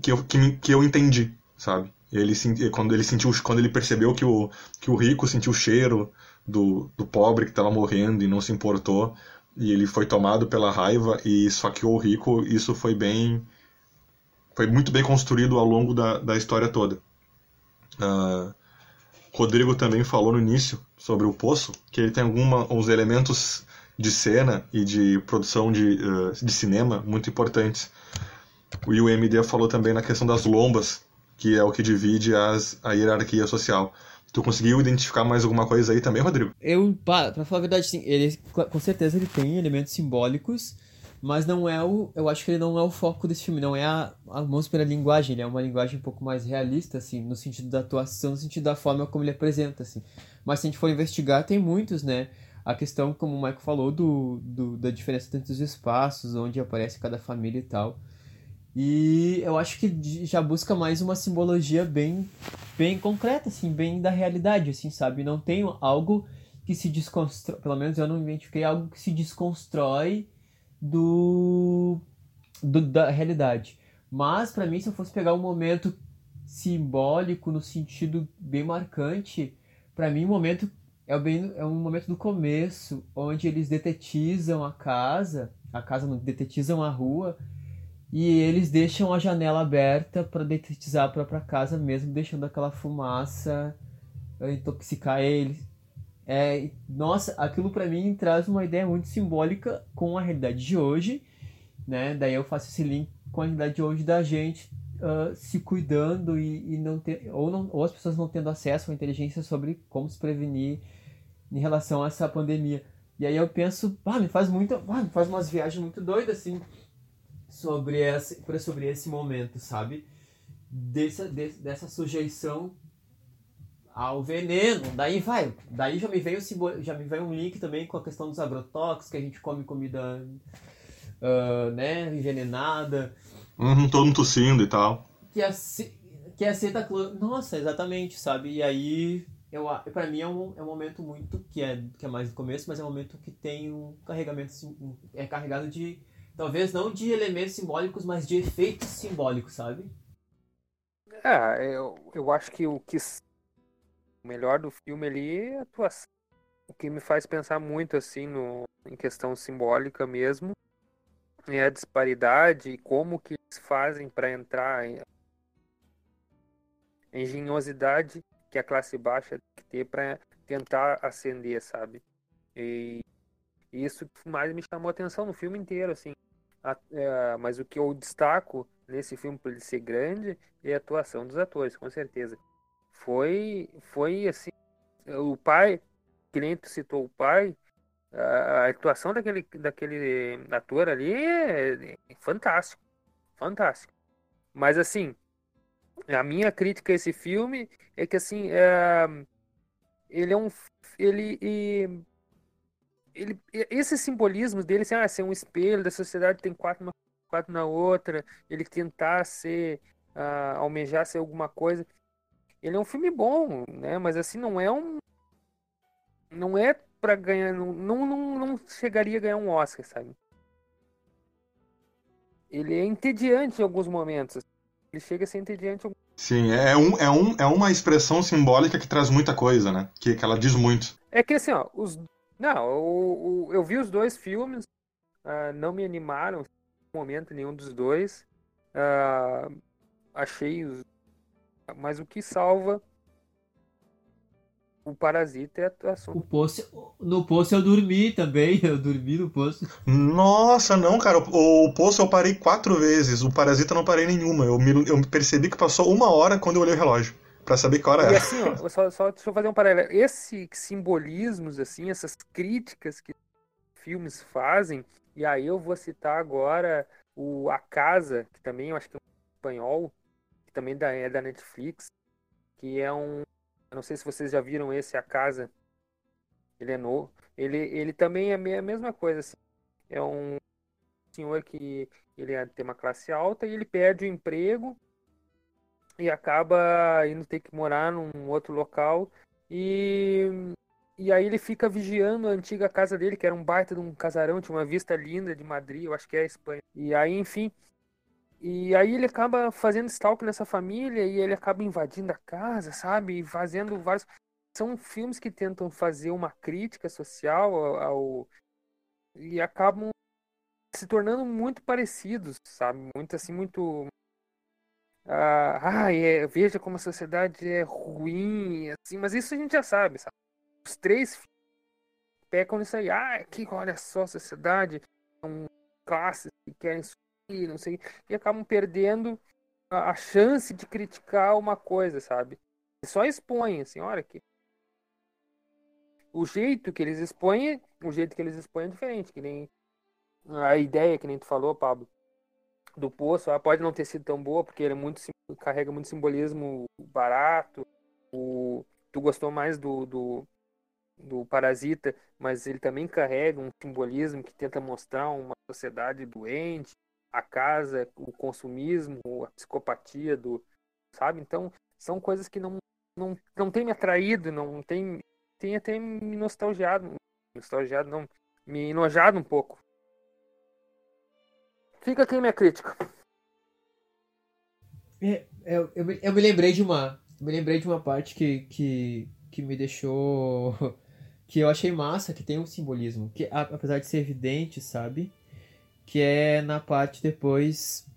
que 0.01 0.11
eu, 0.11 0.23
que, 0.23 0.51
que 0.57 0.73
eu 0.73 0.83
entendi, 0.83 1.33
sabe? 1.57 1.91
Ele 2.11 2.33
quando 2.71 2.93
ele 2.93 3.03
sentiu, 3.03 3.31
quando 3.43 3.59
ele 3.59 3.69
percebeu 3.69 4.13
que 4.13 4.25
o, 4.25 4.49
que 4.79 4.89
o 4.89 4.95
rico 4.95 5.27
sentiu 5.27 5.51
o 5.51 5.55
cheiro 5.55 6.11
do, 6.47 6.89
do 6.97 7.05
pobre 7.05 7.45
que 7.45 7.51
estava 7.51 7.69
morrendo 7.69 8.23
e 8.23 8.27
não 8.27 8.41
se 8.41 8.51
importou, 8.51 9.15
e 9.55 9.71
ele 9.71 9.85
foi 9.85 10.05
tomado 10.05 10.47
pela 10.47 10.71
raiva 10.71 11.19
e 11.23 11.45
esfaqueou 11.45 11.95
o 11.95 11.97
rico, 11.97 12.41
isso 12.43 12.73
foi 12.73 12.95
bem. 12.95 13.45
Foi 14.55 14.67
muito 14.67 14.91
bem 14.91 15.03
construído 15.03 15.57
ao 15.59 15.65
longo 15.65 15.93
da, 15.93 16.17
da 16.17 16.35
história 16.35 16.67
toda. 16.67 16.95
Uh, 17.99 18.53
Rodrigo 19.33 19.75
também 19.75 20.03
falou 20.03 20.31
no 20.31 20.39
início 20.39 20.79
sobre 20.97 21.25
o 21.25 21.33
Poço, 21.33 21.71
que 21.91 22.01
ele 22.01 22.11
tem 22.11 22.23
alguns 22.23 22.87
elementos 22.87 23.65
de 23.97 24.11
cena 24.11 24.65
e 24.71 24.83
de 24.83 25.19
produção 25.19 25.71
de, 25.71 25.99
uh, 26.03 26.45
de 26.45 26.51
cinema 26.51 27.03
muito 27.05 27.29
importantes. 27.29 27.91
O 28.85 28.91
UMD 28.91 29.43
falou 29.43 29.67
também 29.67 29.93
na 29.93 30.01
questão 30.01 30.27
das 30.27 30.45
lombas, 30.45 31.01
que 31.37 31.57
é 31.57 31.63
o 31.63 31.71
que 31.71 31.81
divide 31.81 32.35
as, 32.35 32.77
a 32.83 32.93
hierarquia 32.93 33.47
social. 33.47 33.93
Tu 34.31 34.43
conseguiu 34.43 34.79
identificar 34.79 35.23
mais 35.23 35.43
alguma 35.43 35.65
coisa 35.65 35.93
aí 35.93 36.01
também, 36.01 36.21
Rodrigo? 36.21 36.53
Eu, 36.61 36.95
pra 37.03 37.33
falar 37.45 37.59
a 37.59 37.61
verdade, 37.61 37.87
sim, 37.87 38.03
ele, 38.05 38.37
com 38.53 38.79
certeza 38.79 39.17
ele 39.17 39.25
tem 39.25 39.57
elementos 39.57 39.91
simbólicos, 39.91 40.75
mas 41.21 41.47
não 41.47 41.67
é 41.67 41.83
o. 41.83 42.11
Eu 42.15 42.29
acho 42.29 42.45
que 42.45 42.51
ele 42.51 42.59
não 42.59 42.77
é 42.77 42.83
o 42.83 42.91
foco 42.91 43.27
desse 43.27 43.43
filme, 43.43 43.59
não 43.59 43.75
é 43.75 43.83
a, 43.83 44.13
a 44.29 44.41
mãos 44.43 44.67
pela 44.67 44.83
linguagem, 44.83 45.33
ele 45.33 45.41
é 45.41 45.45
uma 45.45 45.61
linguagem 45.61 45.97
um 45.97 46.01
pouco 46.01 46.23
mais 46.23 46.45
realista, 46.45 46.99
assim, 46.99 47.21
no 47.21 47.35
sentido 47.35 47.69
da 47.69 47.79
atuação, 47.79 48.31
no 48.31 48.37
sentido 48.37 48.65
da 48.65 48.75
forma 48.75 49.07
como 49.07 49.23
ele 49.23 49.31
apresenta, 49.31 49.81
assim. 49.81 50.03
Mas 50.45 50.59
se 50.59 50.67
a 50.67 50.69
gente 50.69 50.77
for 50.77 50.89
investigar, 50.89 51.43
tem 51.43 51.57
muitos, 51.57 52.03
né? 52.03 52.29
A 52.63 52.75
questão, 52.75 53.13
como 53.13 53.35
o 53.35 53.41
Michael 53.41 53.59
falou, 53.61 53.91
do, 53.91 54.39
do 54.43 54.77
da 54.77 54.91
diferença 54.91 55.35
entre 55.35 55.51
os 55.51 55.59
espaços, 55.59 56.35
onde 56.35 56.59
aparece 56.59 56.99
cada 56.99 57.17
família 57.17 57.59
e 57.59 57.63
tal. 57.63 57.97
E 58.75 59.41
eu 59.43 59.57
acho 59.57 59.79
que 59.79 60.25
já 60.25 60.41
busca 60.41 60.75
mais 60.75 61.01
uma 61.01 61.15
simbologia 61.15 61.83
bem, 61.83 62.29
bem 62.77 62.99
concreta, 62.99 63.49
assim, 63.49 63.71
bem 63.71 64.01
da 64.01 64.09
realidade, 64.09 64.69
assim, 64.69 64.89
sabe? 64.89 65.23
Não 65.23 65.39
tem 65.39 65.63
algo 65.81 66.27
que 66.65 66.75
se 66.75 66.87
desconstrói, 66.87 67.59
pelo 67.59 67.75
menos 67.75 67.97
eu 67.97 68.07
não 68.07 68.21
identifiquei 68.21 68.63
algo 68.63 68.89
que 68.89 68.99
se 68.99 69.11
desconstrói 69.11 70.29
do, 70.79 71.99
do 72.61 72.79
da 72.79 73.09
realidade. 73.09 73.77
Mas 74.11 74.51
para 74.51 74.67
mim, 74.67 74.79
se 74.79 74.87
eu 74.87 74.93
fosse 74.93 75.11
pegar 75.11 75.33
um 75.33 75.41
momento 75.41 75.93
simbólico 76.45 77.51
no 77.51 77.61
sentido 77.61 78.27
bem 78.39 78.63
marcante, 78.63 79.57
para 79.95 80.09
mim 80.09 80.25
o 80.25 80.27
momento 80.27 80.69
é, 81.07 81.17
bem, 81.17 81.51
é 81.55 81.65
um 81.65 81.73
momento 81.73 82.05
do 82.05 82.15
começo, 82.15 83.03
onde 83.15 83.47
eles 83.47 83.67
detetizam 83.67 84.63
a 84.63 84.71
casa, 84.71 85.51
a 85.73 85.81
casa 85.81 86.05
não, 86.05 86.17
detetizam 86.17 86.83
a 86.83 86.89
rua 86.89 87.35
e 88.11 88.39
eles 88.39 88.71
deixam 88.71 89.13
a 89.13 89.19
janela 89.19 89.61
aberta 89.61 90.23
para 90.23 90.43
detetizar 90.43 91.05
a 91.05 91.11
própria 91.11 91.39
casa 91.39 91.77
mesmo, 91.77 92.11
deixando 92.11 92.43
aquela 92.43 92.71
fumaça 92.71 93.75
eh, 94.39 94.53
intoxicar 94.53 95.21
eles. 95.21 95.67
É, 96.25 96.71
nossa, 96.87 97.33
aquilo 97.37 97.69
para 97.71 97.87
mim 97.87 98.15
traz 98.15 98.47
uma 98.47 98.63
ideia 98.63 98.85
muito 98.85 99.07
simbólica 99.07 99.83
com 99.93 100.17
a 100.17 100.21
realidade 100.21 100.63
de 100.65 100.77
hoje, 100.77 101.23
né? 101.87 102.15
Daí 102.15 102.33
eu 102.33 102.43
faço 102.43 102.69
esse 102.69 102.83
link 102.83 103.09
com 103.31 103.41
a 103.41 103.45
realidade 103.45 103.75
de 103.75 103.83
hoje 103.83 104.03
da 104.03 104.23
gente 104.23 104.69
uh, 105.01 105.35
se 105.35 105.59
cuidando 105.59 106.39
e, 106.39 106.73
e, 106.73 106.77
não 106.77 106.99
ter 106.99 107.29
ou 107.31 107.49
não 107.49 107.69
ou 107.71 107.83
as 107.83 107.91
pessoas 107.91 108.17
não 108.17 108.27
tendo 108.27 108.49
acesso 108.49 108.91
à 108.91 108.93
inteligência 108.93 109.41
sobre 109.43 109.83
como 109.89 110.09
se 110.09 110.17
prevenir 110.17 110.79
em 111.51 111.59
relação 111.59 112.03
a 112.03 112.07
essa 112.07 112.27
pandemia. 112.27 112.83
E 113.19 113.25
aí 113.25 113.35
eu 113.35 113.47
penso, 113.49 113.99
ah, 114.05 114.19
me 114.19 114.27
faz 114.27 114.49
muito, 114.49 114.81
ah, 114.87 115.03
me 115.03 115.09
faz 115.09 115.27
umas 115.27 115.49
viagens 115.49 115.81
muito 115.81 115.99
doidas 115.99 116.39
assim 116.39 116.61
sobre 117.49 117.99
esse, 117.99 118.41
sobre 118.59 118.87
esse 118.87 119.09
momento, 119.09 119.59
sabe? 119.59 120.05
Dessa, 120.69 121.27
dessa 121.27 121.87
sujeição 121.87 122.71
ao 123.93 124.23
veneno. 124.23 124.83
Daí 124.95 125.19
vai. 125.19 125.53
Daí 125.69 125.99
já 125.99 126.07
me 126.07 126.19
veio 126.19 126.39
já 126.81 126.93
me 126.93 127.03
veio 127.03 127.23
um 127.23 127.33
link 127.33 127.59
também 127.59 127.85
com 127.85 127.97
a 127.97 128.03
questão 128.03 128.29
dos 128.29 128.39
agrotóxicos, 128.39 129.09
que 129.09 129.17
a 129.17 129.21
gente 129.21 129.41
come 129.41 129.63
comida 129.63 130.25
uh, 131.21 131.71
né, 131.71 132.15
envenenada. 132.15 133.13
Uhum, 133.57 133.89
todo 133.89 134.13
tossindo 134.13 134.63
e 134.63 134.67
tal. 134.67 135.09
Que, 135.31 135.41
ace, 135.41 135.93
que 136.37 136.45
aceita 136.45 136.87
Nossa, 137.19 137.57
exatamente, 137.57 138.17
sabe? 138.17 138.53
E 138.53 138.63
aí 138.63 139.25
eu 139.51 139.65
para 139.91 140.07
mim 140.07 140.21
é 140.21 140.27
um, 140.27 140.53
é 140.55 140.61
um 140.61 140.65
momento 140.65 141.01
muito 141.01 141.43
que 141.51 141.61
é 141.61 141.83
que 141.97 142.05
é 142.05 142.09
mais 142.09 142.29
no 142.29 142.35
começo, 142.35 142.65
mas 142.67 142.79
é 142.79 142.83
um 142.83 142.87
momento 142.87 143.17
que 143.17 143.31
tem 143.31 143.71
um 143.71 143.95
carregamento 144.05 144.53
é 145.13 145.25
carregado 145.25 145.67
de 145.67 145.99
Talvez 146.39 146.71
não 146.71 146.89
de 146.89 147.11
elementos 147.11 147.53
simbólicos, 147.53 148.05
mas 148.05 148.25
de 148.25 148.37
efeitos 148.37 148.87
simbólicos, 148.87 149.55
sabe? 149.55 149.83
É, 151.21 151.75
eu, 151.75 151.97
eu 152.15 152.31
acho 152.31 152.49
que 152.49 152.65
o 152.65 152.79
que 152.79 152.95
o 154.23 154.27
melhor 154.29 154.57
do 154.57 154.71
filme 154.71 155.05
ali 155.05 155.37
é 155.37 155.57
a 155.57 155.63
atuação. 155.63 156.07
O 156.69 156.73
que 156.73 156.89
me 156.89 157.01
faz 157.01 157.25
pensar 157.25 157.59
muito 157.59 157.97
assim 157.97 158.25
no, 158.25 158.63
em 158.85 158.95
questão 158.95 159.35
simbólica 159.35 160.07
mesmo 160.07 160.53
é 161.45 161.61
a 161.61 161.69
disparidade 161.69 162.69
e 162.69 162.77
como 162.77 163.19
que 163.19 163.33
eles 163.33 163.59
fazem 163.61 164.09
para 164.09 164.31
entrar 164.31 164.87
em 164.87 164.99
a 167.11 167.19
engenhosidade 167.19 168.23
que 168.49 168.57
a 168.57 168.63
classe 168.63 168.97
baixa 168.97 169.31
tem 169.31 169.41
que 169.57 169.63
ter 169.65 169.83
para 169.83 170.17
tentar 170.47 170.99
ascender, 171.01 171.61
sabe? 171.61 172.01
E 172.55 173.01
isso 173.73 174.09
mais 174.25 174.53
me 174.53 174.63
chamou 174.63 174.87
a 174.87 174.91
atenção 174.91 175.25
no 175.25 175.33
filme 175.33 175.59
inteiro, 175.59 175.91
assim. 175.91 176.13
É, 176.91 177.37
mas 177.37 177.59
o 177.59 177.65
que 177.65 177.79
eu 177.79 177.93
destaco 177.93 178.67
nesse 178.87 179.15
filme 179.15 179.37
por 179.37 179.51
ele 179.51 179.61
ser 179.61 179.79
grande 179.79 180.37
é 180.63 180.73
a 180.73 180.77
atuação 180.77 181.25
dos 181.25 181.37
atores, 181.37 181.77
com 181.77 181.89
certeza. 181.89 182.37
Foi, 182.91 183.69
foi 183.93 184.27
assim, 184.27 184.49
o 185.07 185.37
pai, 185.37 185.81
que 186.31 186.39
nem 186.39 186.57
citou 186.63 187.05
o 187.05 187.09
pai, 187.09 187.55
a, 188.13 188.67
atuação 188.69 189.13
daquele, 189.13 189.43
daquele 189.55 190.39
ator 190.51 190.89
ali 190.89 191.13
é, 191.13 191.93
é 192.09 192.15
fantástico, 192.19 192.81
fantástico. 193.37 193.93
Mas 194.53 194.77
assim, 194.77 195.15
a 196.07 196.23
minha 196.23 196.51
crítica 196.51 196.91
a 196.93 196.95
esse 196.95 197.13
filme 197.13 197.69
é 197.95 198.05
que 198.07 198.17
assim, 198.17 198.49
é, 198.51 199.07
ele 200.09 200.33
é 200.33 200.37
um, 200.37 200.49
ele 200.97 201.37
ele, 201.41 202.05
esses 203.53 204.01
simbolismos 204.01 204.65
dele, 204.65 204.81
assim, 204.81 204.95
ah, 204.95 205.07
ser 205.07 205.23
um 205.23 205.31
espelho 205.31 205.83
da 205.83 205.91
sociedade, 205.91 206.41
tem 206.41 206.53
quatro 206.53 206.83
uma 206.83 206.93
quatro 207.29 207.53
na 207.53 207.63
outra, 207.63 208.25
ele 208.49 208.65
tentar 208.65 209.23
ser, 209.23 209.79
uh, 210.15 210.57
almejar 210.57 211.05
ser 211.05 211.19
alguma 211.19 211.47
coisa. 211.47 211.85
Ele 212.61 212.75
é 212.75 212.79
um 212.79 212.85
filme 212.85 213.09
bom, 213.09 213.63
né? 213.69 213.97
Mas 213.97 214.17
assim, 214.17 214.37
não 214.37 214.59
é 214.59 214.69
um. 214.69 214.97
Não 216.29 216.57
é 216.57 216.73
para 216.99 217.15
ganhar. 217.15 217.53
Não, 217.53 217.71
não, 217.71 218.39
não 218.39 218.59
chegaria 218.67 219.17
a 219.17 219.21
ganhar 219.21 219.37
um 219.37 219.49
Oscar, 219.49 219.85
sabe? 219.85 220.15
Ele 222.49 222.77
é 222.77 222.83
entediante 222.83 223.61
em 223.61 223.63
alguns 223.63 223.87
momentos. 223.87 224.43
Ele 224.91 224.99
chega 224.99 225.23
a 225.23 225.27
ser 225.27 225.37
entediante. 225.37 225.87
Sim, 226.15 226.51
é, 226.51 226.75
um, 226.75 226.97
é, 226.97 227.09
um, 227.09 227.35
é 227.37 227.45
uma 227.45 227.71
expressão 227.71 228.21
simbólica 228.21 228.79
que 228.79 228.87
traz 228.87 229.09
muita 229.09 229.33
coisa, 229.33 229.71
né? 229.71 229.89
Que, 229.99 230.15
que 230.15 230.25
ela 230.25 230.37
diz 230.37 230.55
muito. 230.55 230.99
É 231.11 231.23
que 231.23 231.35
assim, 231.35 231.51
ó, 231.51 231.69
os 231.73 231.97
não, 232.39 232.65
eu, 232.67 233.49
eu 233.51 233.63
vi 233.63 233.77
os 233.77 233.91
dois 233.91 234.15
filmes, 234.15 234.63
uh, 235.25 235.53
não 235.53 235.73
me 235.73 235.83
animaram 235.83 236.41
em 236.41 236.97
momento 236.97 237.33
nenhum 237.33 237.53
dos 237.53 237.73
dois. 237.73 238.25
Uh, 238.73 239.55
achei 240.13 240.63
os... 240.63 240.83
Mas 241.75 241.99
o 241.99 242.05
que 242.05 242.21
salva 242.21 242.81
o 244.85 244.95
Parasita 244.95 245.61
é 245.61 245.63
a 245.65 245.67
atuação. 245.67 246.15
O 246.15 246.21
poço, 246.21 246.67
no 246.99 247.23
Poço 247.23 247.53
eu 247.53 247.61
dormi 247.61 248.11
também, 248.11 248.59
eu 248.63 248.77
dormi 248.77 249.17
no 249.17 249.29
Poço. 249.29 249.67
Nossa, 249.85 250.75
não, 250.75 250.97
cara, 250.97 251.19
o, 251.19 251.65
o 251.67 251.73
Poço 251.73 252.01
eu 252.01 252.09
parei 252.09 252.33
quatro 252.33 252.79
vezes, 252.79 253.21
o 253.21 253.31
Parasita 253.31 253.75
não 253.75 253.85
parei 253.85 254.07
nenhuma. 254.07 254.45
Eu, 254.45 254.57
me, 254.57 254.87
eu 254.87 254.99
percebi 255.07 255.49
que 255.49 255.57
passou 255.57 255.93
uma 255.93 256.09
hora 256.09 256.39
quando 256.39 256.55
eu 256.55 256.61
olhei 256.63 256.73
o 256.73 256.77
relógio 256.77 257.13
para 257.49 257.57
saber 257.57 257.79
qual 257.79 257.99
era. 257.99 258.13
E 258.13 258.15
assim, 258.15 258.43
ó, 258.43 258.69
só, 258.69 258.91
só 258.91 259.09
deixa 259.09 259.27
eu 259.27 259.33
fazer 259.33 259.47
um 259.47 259.53
paralelo. 259.53 259.91
Esses 259.91 260.47
simbolismos, 260.53 261.59
assim, 261.59 261.89
essas 261.89 262.15
críticas 262.31 263.01
que 263.01 263.11
filmes 263.73 264.21
fazem, 264.21 264.85
e 265.15 265.25
aí 265.25 265.47
eu 265.47 265.57
vou 265.57 265.75
citar 265.75 266.19
agora 266.19 266.87
o 267.15 267.49
A 267.49 267.57
Casa, 267.57 268.27
que 268.31 268.39
também 268.41 268.69
eu 268.69 268.75
acho 268.75 268.87
que 268.87 268.97
é 268.97 268.99
um 268.99 269.35
espanhol, 269.35 269.91
que 270.45 270.53
também 270.53 270.77
é 270.79 271.09
da 271.09 271.21
Netflix, 271.23 271.87
que 272.57 272.79
é 272.79 272.93
um. 272.93 273.21
Eu 273.71 273.75
não 273.75 273.81
sei 273.81 273.97
se 273.97 274.05
vocês 274.05 274.31
já 274.31 274.41
viram 274.41 274.71
esse 274.71 274.95
A 274.95 275.01
Casa. 275.01 275.49
Ele 276.59 276.73
é 276.73 276.77
novo. 276.77 277.11
Ele, 277.35 277.57
ele 277.57 277.93
também 277.93 278.31
é 278.31 278.35
a 278.35 278.61
mesma 278.61 278.93
coisa, 278.93 279.21
assim. 279.21 279.37
É 279.89 279.99
um 279.99 280.37
senhor 281.11 281.41
que 281.43 281.89
ele 282.15 282.33
é, 282.33 282.45
tem 282.45 282.63
uma 282.63 282.75
classe 282.75 283.11
alta 283.11 283.47
e 283.47 283.53
ele 283.53 283.65
perde 283.65 284.05
o 284.05 284.07
emprego 284.07 284.77
e 285.99 286.09
acaba 286.09 287.05
indo 287.07 287.25
ter 287.25 287.39
que 287.39 287.53
morar 287.55 287.91
num 287.91 288.29
outro 288.29 288.53
local 288.53 289.11
e 289.49 290.53
e 290.97 291.13
aí 291.13 291.25
ele 291.25 291.37
fica 291.37 291.69
vigiando 291.69 292.27
a 292.27 292.31
antiga 292.31 292.67
casa 292.67 292.97
dele, 292.97 293.15
que 293.15 293.25
era 293.25 293.33
um 293.33 293.41
baita 293.41 293.73
de 293.73 293.79
um 293.79 293.95
casarão, 293.95 294.41
tinha 294.41 294.57
uma 294.57 294.65
vista 294.65 294.97
linda 294.97 295.33
de 295.33 295.45
Madrid, 295.45 295.85
eu 295.85 295.93
acho 295.93 296.05
que 296.05 296.17
é 296.17 296.23
a 296.23 296.25
Espanha. 296.25 296.61
E 296.75 296.93
aí, 296.93 297.17
enfim, 297.17 297.49
e 298.41 298.75
aí 298.75 298.95
ele 298.95 299.05
acaba 299.05 299.51
fazendo 299.51 299.87
stalk 299.87 300.23
nessa 300.25 300.45
família 300.45 301.05
e 301.05 301.19
ele 301.19 301.33
acaba 301.33 301.63
invadindo 301.63 302.11
a 302.11 302.17
casa, 302.25 302.71
sabe? 302.71 303.19
E 303.19 303.23
fazendo 303.23 303.79
vários 303.79 304.05
são 304.57 304.75
filmes 304.77 305.19
que 305.19 305.31
tentam 305.31 305.69
fazer 305.69 306.11
uma 306.11 306.31
crítica 306.31 306.89
social 306.89 307.55
ao, 307.77 308.27
e 309.15 309.39
acabam 309.39 309.89
se 310.75 310.87
tornando 310.87 311.25
muito 311.25 311.61
parecidos, 311.63 312.37
sabe? 312.45 312.89
Muito 312.95 313.15
assim, 313.15 313.33
muito 313.33 313.87
ah, 315.11 315.91
é, 315.91 316.27
veja 316.27 316.59
como 316.59 316.75
a 316.75 316.79
sociedade 316.79 317.47
é 317.47 317.63
ruim, 317.63 318.69
assim, 318.71 318.97
mas 318.97 319.13
isso 319.13 319.33
a 319.33 319.37
gente 319.37 319.53
já 319.53 319.63
sabe, 319.63 319.97
sabe? 319.97 320.15
Os 320.65 320.75
três 320.75 321.19
pecam 322.29 322.59
nisso 322.59 322.77
aí. 322.77 322.89
Ah, 322.89 323.23
que 323.25 323.47
olha 323.51 323.75
só, 323.75 324.03
a 324.03 324.07
sociedade 324.07 324.81
são 325.19 325.49
classes 325.85 326.31
que 326.45 326.53
querem 326.53 326.83
subir, 326.83 327.47
não 327.47 327.57
sei, 327.57 327.79
e 328.07 328.15
acabam 328.15 328.43
perdendo 328.43 329.19
a, 329.71 329.91
a 329.91 329.95
chance 329.95 330.53
de 330.53 330.67
criticar 330.67 331.37
uma 331.37 331.55
coisa, 331.57 331.99
sabe? 331.99 332.37
E 332.83 332.87
só 332.87 333.03
expõem, 333.03 333.61
assim, 333.61 333.79
olha 333.79 334.03
que 334.03 334.21
o 336.13 336.25
jeito 336.25 336.71
que 336.71 336.81
eles 336.83 336.99
expõem, 336.99 337.61
o 337.83 337.91
jeito 337.91 338.15
que 338.15 338.21
eles 338.21 338.35
expõem 338.35 338.65
é 338.65 338.69
diferente, 338.69 339.13
que 339.13 339.21
nem 339.21 339.49
a 340.27 340.57
ideia 340.57 340.97
que 340.97 341.07
nem 341.07 341.17
tu 341.17 341.25
falou, 341.25 341.55
Pablo, 341.55 341.87
do 342.77 342.89
poço, 342.89 343.29
ela 343.29 343.39
pode 343.39 343.61
não 343.61 343.71
ter 343.73 343.85
sido 343.85 344.03
tão 344.03 344.21
boa, 344.21 344.43
porque 344.43 344.63
ele 344.63 344.73
é 344.73 344.75
muito, 344.75 345.01
carrega 345.39 345.71
muito 345.71 345.87
simbolismo 345.87 346.65
barato. 346.79 347.65
O, 348.11 348.65
tu 348.91 349.01
gostou 349.01 349.31
mais 349.31 349.57
do, 349.57 349.85
do, 349.85 350.27
do 350.97 351.25
Parasita, 351.25 351.95
mas 352.17 352.47
ele 352.47 352.59
também 352.59 352.87
carrega 352.87 353.39
um 353.39 353.49
simbolismo 353.61 354.23
que 354.23 354.33
tenta 354.33 354.59
mostrar 354.59 355.09
uma 355.09 355.33
sociedade 355.49 356.05
doente, 356.05 356.73
a 357.11 357.21
casa, 357.21 357.87
o 357.95 358.11
consumismo, 358.11 358.99
a 359.25 359.31
psicopatia 359.31 360.15
do, 360.15 360.43
sabe? 360.93 361.19
Então, 361.19 361.51
são 361.77 361.99
coisas 361.99 362.27
que 362.27 362.39
não 362.39 362.57
não, 362.97 363.17
não 363.33 363.49
tem 363.49 363.63
me 363.63 363.71
atraído, 363.71 364.29
não 364.31 364.61
tem 364.61 364.99
tem 365.39 365.55
até 365.55 365.79
me 365.79 366.17
nostalgiado, 366.17 366.95
nostalgiado 367.33 367.89
não, 367.89 368.07
me 368.45 368.71
enojado 368.71 369.17
um 369.17 369.23
pouco. 369.23 369.57
Fica 371.89 372.03
aqui 372.03 372.21
minha 372.21 372.31
crítica. 372.31 372.77
É, 375.01 375.25
eu, 375.43 375.71
eu, 375.75 375.83
me, 375.83 375.99
eu 376.03 376.13
me 376.13 376.21
lembrei 376.21 376.53
de 376.53 376.61
uma. 376.61 377.01
Me 377.19 377.31
lembrei 377.31 377.59
de 377.59 377.65
uma 377.65 377.79
parte 377.79 378.13
que, 378.13 378.41
que, 378.41 379.09
que 379.31 379.41
me 379.41 379.57
deixou. 379.57 380.55
que 381.27 381.39
eu 381.39 381.49
achei 381.49 381.71
massa, 381.71 382.13
que 382.13 382.21
tem 382.21 382.37
um 382.37 382.45
simbolismo. 382.45 383.09
Que 383.15 383.27
apesar 383.31 383.79
de 383.79 383.87
ser 383.87 383.97
evidente, 383.97 384.61
sabe? 384.61 385.11
Que 385.83 385.99
é 385.99 386.43
na 386.43 386.59
parte 386.59 387.01
depois 387.01 387.87